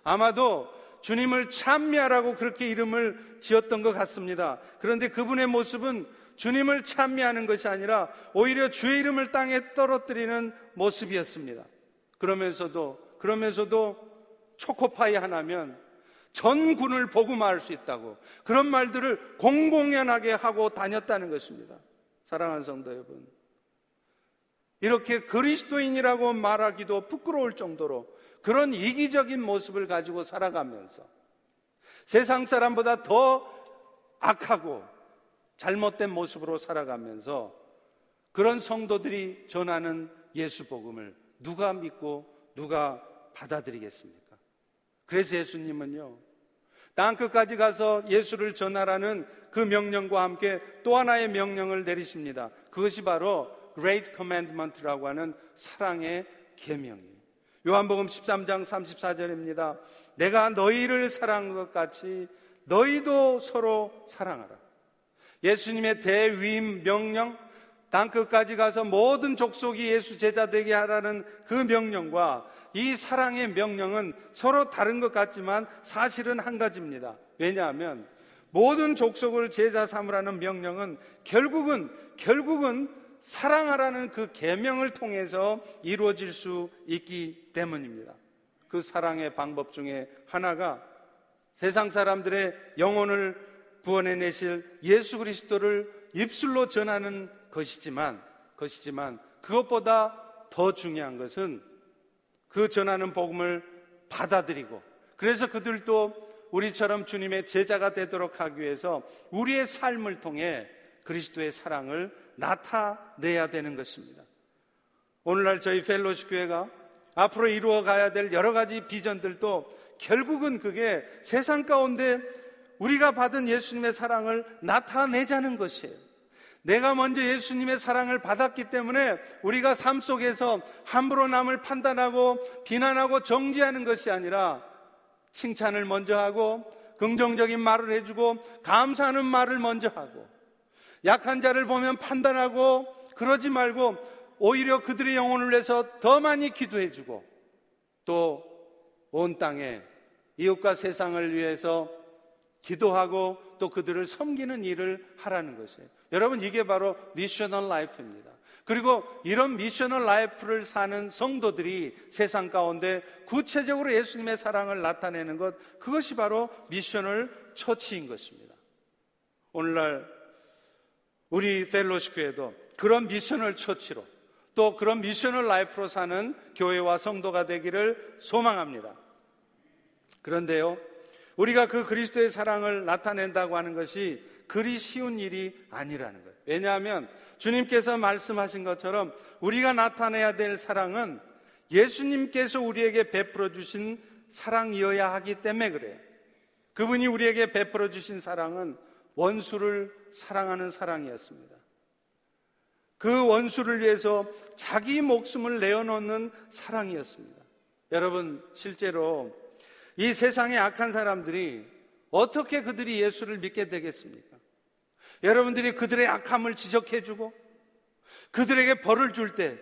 아마도 0.05 0.69
주님을 1.01 1.49
찬미하라고 1.49 2.37
그렇게 2.37 2.69
이름을 2.69 3.39
지었던 3.41 3.83
것 3.83 3.93
같습니다. 3.93 4.61
그런데 4.81 5.09
그분의 5.09 5.47
모습은 5.47 6.19
주님을 6.39 6.85
찬미하는 6.85 7.47
것이 7.47 7.67
아니라 7.67 8.09
오히려 8.33 8.71
주의 8.71 9.01
이름을 9.01 9.33
땅에 9.33 9.75
떨어뜨리는 9.75 10.55
모습이었습니다. 10.75 11.65
그러면서도 12.19 13.17
그러면서도 13.19 14.09
초코파이 14.57 15.17
하나면 15.17 15.77
전 16.33 16.77
군을 16.77 17.11
복음화할 17.11 17.59
수 17.59 17.73
있다고 17.73 18.17
그런 18.45 18.67
말들을 18.67 19.39
공공연하게 19.39 20.33
하고 20.33 20.69
다녔다는 20.69 21.29
것입니다. 21.29 21.77
사랑하는 22.25 22.63
성도 22.63 22.93
여러분. 22.93 23.27
이렇게 24.81 25.27
그리스도인이라고 25.27 26.35
말하기도 26.35 27.09
부끄러울 27.09 27.55
정도로 27.57 28.07
그런 28.43 28.73
이기적인 28.73 29.43
모습을 29.43 29.89
가지고 29.89 30.23
살아가면서 30.23 31.03
세상 32.07 32.47
사람보다 32.47 33.03
더 33.03 33.45
악하고 34.21 34.98
잘못된 35.59 36.11
모습으로 36.11 36.57
살아가면서 36.57 37.55
그런 38.33 38.61
성도들이 38.61 39.47
전하는 39.49 40.11
예수 40.35 40.69
복음을 40.69 41.15
누가 41.41 41.73
믿고 41.73 42.53
누가 42.55 43.03
받아들이겠습니까? 43.35 44.37
그래서 45.05 45.37
예수님은요, 45.37 46.19
땅 46.95 47.17
끝까지 47.17 47.57
가서 47.57 48.03
예수를 48.09 48.55
전하라는 48.55 49.27
그 49.51 49.61
명령과 49.61 50.23
함께 50.23 50.61
또 50.83 50.97
하나의 50.97 51.29
명령을 51.29 51.85
내리십니다. 51.85 52.51
그것이 52.71 53.03
바로 53.03 53.57
Great 53.75 54.13
Commandment라고 54.17 55.07
하는 55.07 55.35
사랑의 55.55 56.27
계명이에요. 56.57 57.19
요한복음 57.67 58.07
13장 58.07 58.63
34절입니다. 58.63 59.79
내가 60.17 60.51
너희를 60.51 61.09
사랑한 61.09 61.55
것 61.55 61.73
같이 61.73 62.29
너희도 62.65 63.39
서로 63.39 64.05
사랑하라. 64.09 64.58
예수님의 65.43 66.01
대위임 66.01 66.83
명령, 66.83 67.37
땅 67.91 68.11
끝까지 68.11 68.57
가서 68.57 68.85
모든 68.85 69.37
족속이 69.37 69.89
예수 69.89 70.19
제자 70.19 70.47
되게 70.47 70.75
하라는 70.75 71.25
그 71.47 71.55
명령과 71.55 72.47
이 72.75 72.97
사랑의 72.97 73.49
명령은 73.51 74.13
서로 74.33 74.69
다른 74.69 75.01
것 75.01 75.13
같지만 75.13 75.67
사실은 75.83 76.39
한 76.39 76.59
가지입니다. 76.59 77.17
왜냐하면 77.39 78.07
모든 78.51 78.95
족속을 78.95 79.51
제자 79.51 79.87
삼으라는 79.87 80.39
명령은 80.39 80.99
결국은 81.25 81.91
결국은 82.17 82.95
사랑하라는 83.21 84.11
그 84.11 84.31
계명을 84.33 84.91
통해서 84.91 85.61
이루어질 85.83 86.33
수 86.33 86.71
있기 86.87 87.51
때문입니다. 87.53 88.15
그 88.69 88.81
사랑의 88.81 89.35
방법 89.35 89.73
중에 89.73 90.09
하나가 90.27 90.83
세상 91.57 91.91
사람들의 91.91 92.55
영혼을 92.79 93.48
구원해 93.85 94.15
내실 94.15 94.65
예수 94.83 95.19
그리스도를 95.19 95.91
입술로 96.13 96.69
전하는 96.69 97.31
것이지만 97.51 98.23
것이지만 98.57 99.19
그것보다 99.41 100.49
더 100.51 100.73
중요한 100.73 101.19
것은 101.19 101.63
그 102.49 102.69
전하는 102.69 103.13
복음을 103.13 103.63
받아들이고 104.09 104.83
그래서 105.17 105.49
그들도 105.49 106.29
우리처럼 106.51 107.05
주님의 107.05 107.47
제자가 107.47 107.93
되도록 107.93 108.41
하기 108.41 108.61
위해서 108.61 109.03
우리의 109.31 109.67
삶을 109.67 110.21
통해 110.21 110.69
그리스도의 111.05 111.53
사랑을 111.53 112.15
나타내야 112.37 113.49
되는 113.49 113.77
것입니다. 113.77 114.23
오늘날 115.25 115.61
저희 115.61 115.83
펠로시 115.83 116.27
교회가 116.29 116.71
앞으로 117.15 117.49
이루어 117.49 117.83
가야 117.83 118.13
될 118.13 118.33
여러 118.33 118.53
가지 118.53 118.87
비전들도 118.87 119.97
결국은 119.99 120.59
그게 120.59 121.05
세상 121.23 121.65
가운데 121.65 122.21
우리가 122.79 123.13
받은 123.13 123.49
예수님의 123.49 123.93
사랑을 123.93 124.45
나타내자는 124.61 125.57
것이에요. 125.57 125.95
내가 126.63 126.95
먼저 126.95 127.23
예수님의 127.23 127.79
사랑을 127.79 128.21
받았기 128.21 128.65
때문에 128.65 129.19
우리가 129.43 129.75
삶 129.75 130.01
속에서 130.01 130.61
함부로 130.85 131.29
남을 131.29 131.63
판단하고 131.63 132.65
비난하고 132.65 133.23
정지하는 133.23 133.85
것이 133.85 134.11
아니라 134.11 134.63
칭찬을 135.33 135.85
먼저 135.85 136.19
하고 136.19 136.65
긍정적인 136.99 137.61
말을 137.61 137.93
해주고 137.93 138.43
감사하는 138.63 139.25
말을 139.25 139.59
먼저 139.59 139.89
하고 139.89 140.27
약한 141.05 141.41
자를 141.41 141.65
보면 141.67 141.97
판단하고 141.97 142.87
그러지 143.15 143.51
말고 143.51 143.97
오히려 144.41 144.83
그들의 144.83 145.17
영혼을 145.17 145.51
위해서 145.51 145.99
더 146.01 146.21
많이 146.21 146.53
기도해주고 146.53 147.25
또 148.05 148.49
온 149.11 149.39
땅에 149.39 149.81
이웃과 150.37 150.75
세상을 150.75 151.35
위해서 151.35 151.91
기도하고 152.69 153.39
또 153.59 153.71
그들을 153.71 154.05
섬기는 154.05 154.63
일을 154.63 155.05
하라는 155.17 155.57
것이에요. 155.57 155.89
여러분 156.13 156.43
이게 156.43 156.65
바로 156.65 156.97
missional 157.15 157.67
life입니다. 157.69 158.31
그리고 158.65 159.05
이런 159.25 159.57
missional 159.57 160.05
life를 160.05 160.63
사는 160.63 161.09
성도들이 161.09 161.97
세상 162.11 162.51
가운데 162.51 163.03
구체적으로 163.25 163.91
예수님의 163.95 164.37
사랑을 164.37 164.83
나타내는 164.83 165.39
것 165.39 165.55
그것이 165.79 166.15
바로 166.15 166.51
missional 166.69 167.31
church인 167.55 168.07
것입니다. 168.07 168.55
오늘날 169.53 170.07
우리 171.31 171.67
휄로쉽 171.67 172.13
교회도 172.13 172.55
그런 172.77 173.09
missional 173.09 173.57
church로 173.57 174.05
또 174.55 174.77
그런 174.77 175.01
missional 175.01 175.47
life로 175.47 175.87
사는 175.87 176.35
교회와 176.55 176.99
성도가 176.99 177.47
되기를 177.47 178.17
소망합니다. 178.19 178.95
그런데요, 180.21 180.77
우리가 181.39 181.67
그 181.67 181.85
그리스도의 181.85 182.31
사랑을 182.31 182.85
나타낸다고 182.85 183.57
하는 183.57 183.73
것이 183.73 184.23
그리 184.49 184.77
쉬운 184.77 185.19
일이 185.21 185.57
아니라는 185.71 186.23
거예요. 186.23 186.37
왜냐하면 186.47 187.09
주님께서 187.39 187.97
말씀하신 187.97 188.65
것처럼 188.65 189.13
우리가 189.41 189.73
나타내야 189.73 190.37
될 190.37 190.57
사랑은 190.57 191.21
예수님께서 191.71 192.61
우리에게 192.61 193.11
베풀어 193.11 193.53
주신 193.53 194.03
사랑이어야 194.29 195.13
하기 195.15 195.37
때문에 195.37 195.71
그래요. 195.71 195.97
그분이 196.75 197.07
우리에게 197.07 197.53
베풀어 197.53 197.89
주신 197.89 198.19
사랑은 198.19 198.77
원수를 199.15 199.95
사랑하는 200.11 200.71
사랑이었습니다. 200.71 201.57
그 202.97 203.27
원수를 203.27 203.79
위해서 203.81 204.29
자기 204.57 205.03
목숨을 205.03 205.61
내어놓는 205.61 206.33
사랑이었습니다. 206.51 207.43
여러분, 207.93 208.45
실제로 208.55 209.38
이 209.99 210.15
세상의 210.15 210.57
악한 210.59 210.93
사람들이 210.93 211.67
어떻게 212.11 212.63
그들이 212.63 213.03
예수를 213.03 213.39
믿게 213.39 213.69
되겠습니까? 213.69 214.39
여러분들이 215.25 215.75
그들의 215.75 216.07
악함을 216.07 216.55
지적해주고 216.55 217.33
그들에게 218.31 218.81
벌을 218.81 219.13
줄 219.13 219.35
때 219.35 219.59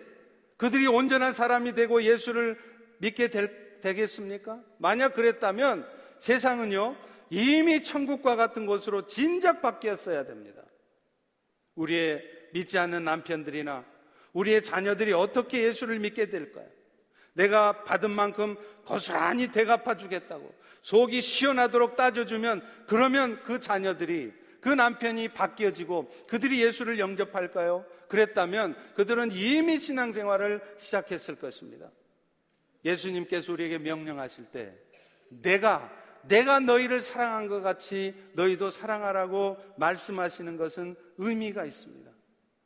그들이 0.57 0.85
온전한 0.85 1.33
사람이 1.33 1.73
되고 1.73 2.03
예수를 2.03 2.57
믿게 2.99 3.29
될, 3.29 3.79
되겠습니까? 3.81 4.63
만약 4.77 5.15
그랬다면 5.15 5.87
세상은요, 6.19 6.95
이미 7.31 7.83
천국과 7.83 8.35
같은 8.35 8.67
곳으로 8.67 9.07
진작 9.07 9.61
바뀌었어야 9.61 10.25
됩니다. 10.25 10.63
우리의 11.75 12.23
믿지 12.53 12.77
않는 12.77 13.03
남편들이나 13.03 13.85
우리의 14.33 14.61
자녀들이 14.63 15.13
어떻게 15.13 15.63
예수를 15.63 15.99
믿게 15.99 16.29
될까요? 16.29 16.67
내가 17.37 17.83
받은 17.83 18.09
만큼 18.09 18.57
고스란히 18.83 19.51
되갚아 19.51 19.95
주겠다고 19.95 20.53
속이 20.81 21.21
시원하도록 21.21 21.95
따져주면 21.95 22.63
그러면 22.87 23.39
그 23.43 23.59
자녀들이 23.59 24.33
그 24.59 24.69
남편이 24.69 25.29
바뀌어지고 25.29 26.09
그들이 26.27 26.63
예수를 26.63 26.99
영접할까요? 26.99 27.85
그랬다면 28.09 28.75
그들은 28.95 29.31
이미 29.31 29.77
신앙생활을 29.77 30.61
시작했을 30.77 31.35
것입니다. 31.35 31.91
예수님께서 32.83 33.53
우리에게 33.53 33.77
명령하실 33.77 34.45
때 34.45 34.73
내가 35.29 35.93
내가 36.23 36.59
너희를 36.59 37.01
사랑한 37.01 37.47
것 37.47 37.61
같이 37.61 38.15
너희도 38.33 38.69
사랑하라고 38.69 39.57
말씀하시는 39.77 40.57
것은 40.57 40.95
의미가 41.17 41.65
있습니다. 41.65 42.11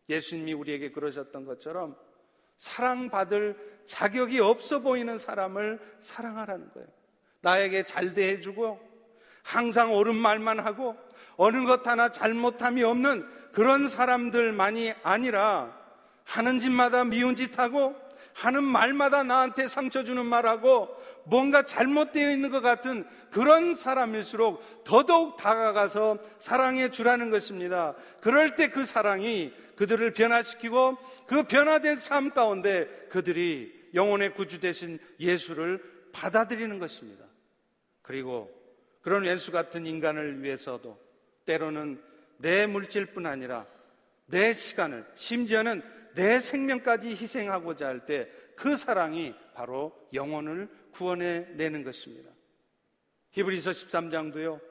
예수님이 0.10 0.54
우리에게 0.54 0.92
그러셨던 0.92 1.46
것처럼 1.46 1.96
사랑받을 2.62 3.58
자격이 3.88 4.39
없어 4.39 4.82
보이는 4.82 5.17
사람을 5.17 5.80
사랑하라는 6.00 6.71
거예요. 6.74 6.88
나에게 7.41 7.84
잘 7.84 8.13
대해주고 8.13 8.80
항상 9.41 9.91
옳은 9.95 10.15
말만 10.15 10.60
하고 10.60 10.95
어느 11.38 11.65
것 11.65 11.86
하나 11.88 12.10
잘못함이 12.10 12.84
없는 12.84 13.28
그런 13.52 13.88
사람들만이 13.88 14.93
아니라 15.02 15.76
하는 16.24 16.60
짓마다 16.60 17.04
미운 17.04 17.36
짓 17.36 17.58
하고 17.58 17.95
하는 18.41 18.63
말마다 18.63 19.21
나한테 19.21 19.67
상처 19.67 20.04
주는 20.04 20.25
말하고 20.25 20.89
뭔가 21.25 21.62
잘못되어 21.62 22.32
있는 22.32 22.49
것 22.49 22.62
같은 22.62 23.06
그런 23.30 23.75
사람일수록 23.75 24.84
더더욱 24.84 25.38
다가가서 25.38 26.17
사랑해 26.39 26.89
주라는 26.89 27.30
것입니다. 27.30 27.93
그럴 28.19 28.56
때 28.56 28.71
그 28.71 28.84
사랑이 28.84 29.54
그들을 29.75 30.13
변화시키고 30.13 30.97
그 31.27 31.43
변화된 31.43 31.97
삶 31.97 32.32
가운데 32.32 32.88
그들이 33.10 33.89
영혼의 33.93 34.34
구주 34.34 34.60
되신 34.60 34.97
예수를 35.19 35.84
받아들이는 36.12 36.80
것입니다. 36.80 37.25
그리고 38.01 38.49
그런 39.04 39.23
왼수 39.23 39.51
같은 39.51 39.86
인간을 39.86 40.41
위해서도 40.41 40.99
때로는 41.45 42.01
내 42.38 42.65
물질뿐 42.65 43.27
아니라 43.27 43.67
내 44.25 44.54
시간을 44.54 45.06
심지어는 45.13 46.01
내 46.13 46.39
생명까지 46.39 47.10
희생하고자 47.10 47.88
할 47.88 48.06
때 48.06 48.30
그 48.62 48.78
사랑이 48.78 49.34
바로 49.56 49.91
영혼을 50.13 50.69
구원해 50.91 51.47
내는 51.56 51.84
것입니다. 51.84 52.30
히브리서 53.32 53.71
13장도요. 53.71 54.62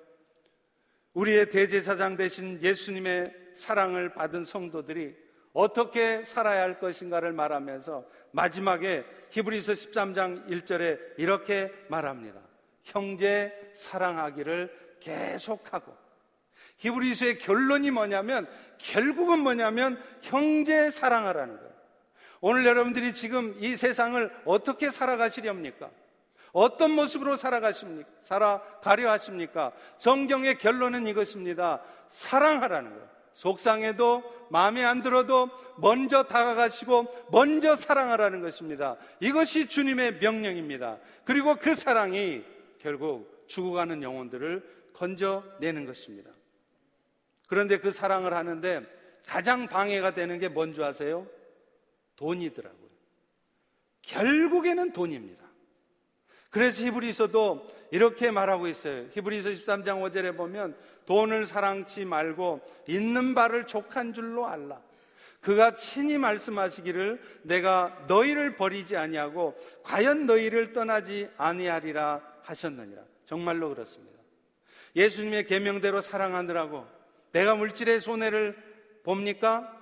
우리의 1.15 1.51
대제사장 1.51 2.17
되신 2.17 2.63
예수님의 2.63 3.35
사랑을 3.57 4.15
받은 4.15 4.45
성도들이 4.45 5.17
어떻게 5.53 6.25
살아야 6.25 6.63
할 6.63 6.79
것인가를 6.79 7.33
말하면서 7.33 8.07
마지막에 8.31 9.05
히브리서 9.31 9.73
13장 9.73 10.47
1절에 10.49 11.19
이렇게 11.19 11.73
말합니다. 11.89 12.41
형제 12.85 13.73
사랑하기를 13.75 14.99
계속하고 15.01 15.93
히브리서의 16.81 17.39
결론이 17.39 17.91
뭐냐면 17.91 18.47
결국은 18.79 19.41
뭐냐면 19.41 20.03
형제 20.23 20.91
사랑하라는 20.91 21.57
거예요. 21.57 21.71
오늘 22.41 22.65
여러분들이 22.65 23.13
지금 23.13 23.55
이 23.59 23.77
세상을 23.77 24.31
어떻게 24.47 24.91
살아가시렵니까? 24.91 25.91
어떤 26.53 26.91
모습으로 26.93 27.37
살아가십니까? 27.37 28.09
살아가려 28.23 29.11
하십니까? 29.11 29.73
성경의 29.99 30.59
결론은 30.59 31.07
이것입니다. 31.07 31.83
사랑하라는 32.09 32.91
거예요. 32.91 33.11
속상해도 33.35 34.49
마음에 34.51 34.83
안 34.83 35.03
들어도 35.03 35.51
먼저 35.77 36.25
다가가시고 36.25 37.29
먼저 37.31 37.77
사랑하라는 37.77 38.41
것입니다. 38.41 38.97
이것이 39.21 39.69
주님의 39.69 40.19
명령입니다. 40.19 40.99
그리고 41.25 41.57
그 41.57 41.75
사랑이 41.75 42.43
결국 42.79 43.45
죽어가는 43.47 44.03
영혼들을 44.03 44.91
건져내는 44.95 45.85
것입니다. 45.85 46.31
그런데 47.51 47.79
그 47.81 47.91
사랑을 47.91 48.33
하는데 48.33 48.87
가장 49.27 49.67
방해가 49.67 50.15
되는 50.15 50.39
게 50.39 50.47
뭔지 50.47 50.85
아세요? 50.85 51.27
돈이더라고요. 52.15 52.89
결국에는 54.03 54.93
돈입니다. 54.93 55.43
그래서 56.51 56.85
히브리서도 56.85 57.69
이렇게 57.91 58.31
말하고 58.31 58.69
있어요. 58.69 59.07
히브리서 59.11 59.51
13장 59.51 60.01
5절에 60.01 60.37
보면 60.37 60.77
돈을 61.07 61.45
사랑치 61.45 62.05
말고 62.05 62.61
있는 62.87 63.35
바를 63.35 63.67
족한 63.67 64.13
줄로 64.13 64.47
알라. 64.47 64.81
그가 65.41 65.75
친히 65.75 66.19
말씀하시기를 66.19 67.21
내가 67.43 68.05
너희를 68.07 68.55
버리지 68.55 68.97
아니하고 68.97 69.57
과연 69.83 70.27
너희를 70.27 70.73
떠나지 70.73 71.29
아니하리라 71.37 72.21
하셨느니라. 72.43 73.03
정말로 73.25 73.71
그렇습니다. 73.71 74.21
예수님의 74.95 75.49
계명대로 75.49 76.01
사랑하느라고 76.01 77.00
내가 77.33 77.55
물질의 77.55 78.01
손해를 78.01 78.57
봅니까? 79.03 79.77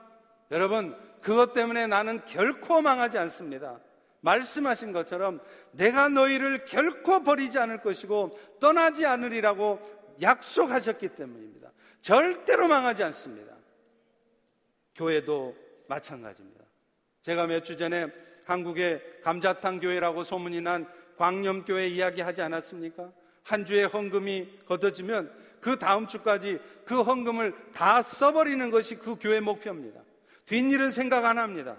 여러분, 0.51 0.97
그것 1.21 1.53
때문에 1.53 1.87
나는 1.87 2.25
결코 2.25 2.81
망하지 2.81 3.19
않습니다. 3.19 3.81
말씀하신 4.21 4.93
것처럼 4.93 5.41
내가 5.73 6.09
너희를 6.09 6.65
결코 6.65 7.23
버리지 7.23 7.59
않을 7.59 7.83
것이고 7.83 8.39
떠나지 8.61 9.07
않으리라고 9.07 9.81
약속하셨기 10.21 11.11
때문입니다. 11.11 11.71
절대로 12.01 12.69
망하지 12.69 13.03
않습니다. 13.05 13.55
교회도 14.95 15.57
마찬가지입니다. 15.89 16.65
제가 17.23 17.47
몇 17.47 17.65
주 17.65 17.77
전에 17.77 18.09
한국의 18.47 19.21
감자탕 19.23 19.79
교회라고 19.81 20.25
소문이 20.25 20.61
난 20.63 20.89
광염교회 21.19 21.89
이야기 21.89 22.23
하지 22.23 22.41
않았습니까? 22.43 23.13
한 23.43 23.67
주에 23.67 23.85
헌금이 23.85 24.61
걷어지면 24.67 25.31
그 25.61 25.79
다음 25.79 26.07
주까지 26.07 26.61
그 26.85 27.03
헌금을 27.03 27.55
다 27.73 28.03
써버리는 28.03 28.71
것이 28.71 28.97
그 28.97 29.17
교회 29.21 29.41
목표입니다. 29.41 30.01
뒷일은 30.47 30.91
생각 30.91 31.25
안 31.25 31.39
합니다. 31.39 31.77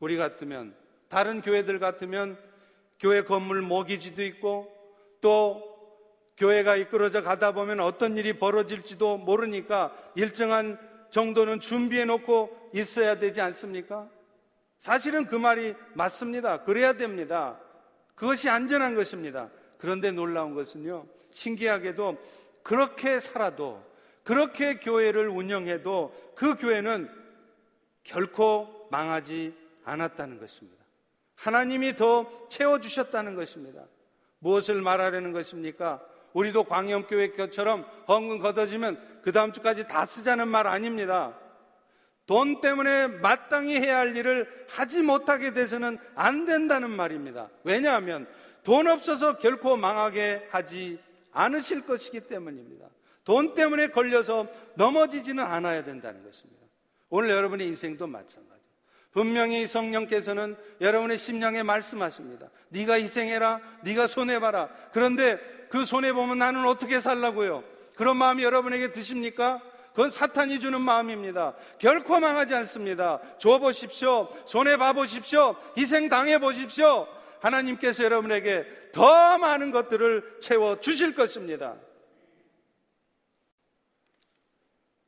우리 0.00 0.16
같으면, 0.16 0.74
다른 1.08 1.40
교회들 1.40 1.78
같으면 1.78 2.36
교회 2.98 3.22
건물 3.22 3.62
모기지도 3.62 4.22
있고 4.24 4.72
또 5.20 5.74
교회가 6.36 6.76
이끌어져 6.76 7.22
가다 7.22 7.52
보면 7.52 7.80
어떤 7.80 8.16
일이 8.16 8.32
벌어질지도 8.32 9.18
모르니까 9.18 9.94
일정한 10.16 10.78
정도는 11.10 11.60
준비해 11.60 12.04
놓고 12.04 12.70
있어야 12.74 13.18
되지 13.18 13.40
않습니까? 13.40 14.08
사실은 14.78 15.26
그 15.26 15.36
말이 15.36 15.74
맞습니다. 15.94 16.64
그래야 16.64 16.94
됩니다. 16.94 17.60
그것이 18.16 18.50
안전한 18.50 18.94
것입니다. 18.94 19.48
그런데 19.78 20.10
놀라운 20.10 20.54
것은요, 20.54 21.06
신기하게도 21.30 22.16
그렇게 22.64 23.20
살아도, 23.20 23.80
그렇게 24.24 24.80
교회를 24.80 25.28
운영해도 25.28 26.32
그 26.34 26.56
교회는 26.56 27.08
결코 28.02 28.88
망하지 28.90 29.54
않았다는 29.84 30.40
것입니다. 30.40 30.82
하나님이 31.36 31.94
더 31.94 32.48
채워주셨다는 32.48 33.34
것입니다. 33.36 33.84
무엇을 34.38 34.80
말하려는 34.80 35.32
것입니까? 35.32 36.02
우리도 36.32 36.64
광영교회처럼 36.64 37.86
헌금 38.08 38.38
걷어지면 38.40 39.20
그 39.22 39.30
다음 39.30 39.52
주까지 39.52 39.86
다 39.86 40.06
쓰자는 40.06 40.48
말 40.48 40.66
아닙니다. 40.66 41.38
돈 42.26 42.62
때문에 42.62 43.08
마땅히 43.08 43.76
해야 43.76 43.98
할 43.98 44.16
일을 44.16 44.66
하지 44.70 45.02
못하게 45.02 45.52
돼서는 45.52 45.98
안 46.14 46.46
된다는 46.46 46.90
말입니다. 46.90 47.50
왜냐하면 47.62 48.26
돈 48.62 48.88
없어서 48.88 49.36
결코 49.36 49.76
망하게 49.76 50.48
하지 50.50 50.98
않으실 51.34 51.84
것이기 51.84 52.20
때문입니다. 52.20 52.86
돈 53.24 53.54
때문에 53.54 53.88
걸려서 53.88 54.46
넘어지지는 54.76 55.42
않아야 55.44 55.84
된다는 55.84 56.22
것입니다. 56.24 56.62
오늘 57.10 57.30
여러분의 57.30 57.66
인생도 57.66 58.06
마찬가지. 58.06 58.54
분명히 59.12 59.66
성령께서는 59.66 60.56
여러분의 60.80 61.16
심령에 61.16 61.62
말씀하십니다. 61.62 62.48
네가 62.70 62.94
희생해라, 62.94 63.60
네가 63.84 64.08
손해 64.08 64.40
봐라. 64.40 64.68
그런데 64.92 65.38
그 65.70 65.84
손해 65.84 66.12
보면 66.12 66.38
나는 66.38 66.66
어떻게 66.66 67.00
살라고요? 67.00 67.62
그런 67.96 68.16
마음이 68.16 68.42
여러분에게 68.42 68.92
드십니까? 68.92 69.62
그건 69.92 70.10
사탄이 70.10 70.58
주는 70.58 70.80
마음입니다. 70.80 71.54
결코 71.78 72.18
망하지 72.18 72.54
않습니다. 72.56 73.20
줘 73.38 73.60
보십시오. 73.60 74.28
손해 74.44 74.76
봐 74.76 74.92
보십시오. 74.92 75.54
희생 75.78 76.08
당해 76.08 76.38
보십시오. 76.38 77.06
하나님께서 77.44 78.04
여러분에게 78.04 78.66
더 78.92 79.38
많은 79.38 79.70
것들을 79.70 80.38
채워 80.40 80.80
주실 80.80 81.14
것입니다. 81.14 81.76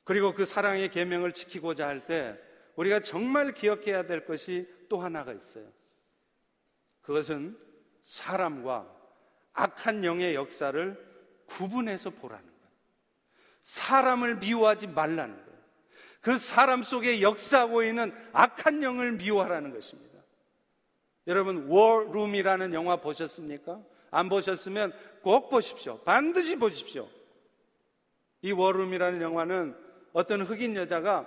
그리고 0.05 0.35
그 0.35 0.45
사랑의 0.45 0.91
계명을 0.91 1.33
지키고자 1.33 1.89
할 1.89 2.07
때 2.07 2.39
우리가 2.77 3.01
정말 3.01 3.55
기억해야 3.55 4.03
될 4.05 4.27
것이 4.27 4.69
또 4.91 5.01
하나가 5.01 5.33
있어요. 5.33 5.67
그것은 7.01 7.59
사람과 8.03 8.87
악한 9.55 10.05
영의 10.05 10.35
역사를 10.35 11.07
구분해서 11.47 12.11
보라는 12.11 12.45
거예요. 12.45 12.57
사람을 13.63 14.37
미워하지 14.37 14.89
말라는 14.89 15.35
거예요. 15.35 15.59
그 16.21 16.37
사람 16.39 16.83
속에 16.83 17.23
역사하고 17.23 17.83
있는 17.83 18.13
악한 18.33 18.83
영을 18.83 19.13
미워하라는 19.13 19.73
것입니다. 19.73 20.06
여러분, 21.27 21.67
워룸이라는 21.69 22.73
영화 22.75 22.97
보셨습니까? 22.97 23.81
안 24.11 24.29
보셨으면 24.29 24.93
꼭 25.23 25.51
보십시오. 25.51 25.99
반드시 26.01 26.57
보십시오. 26.57 27.09
이 28.43 28.53
워룸이라는 28.53 29.21
영화는 29.21 29.77
어떤 30.13 30.43
흑인 30.43 30.77
여자가 30.77 31.27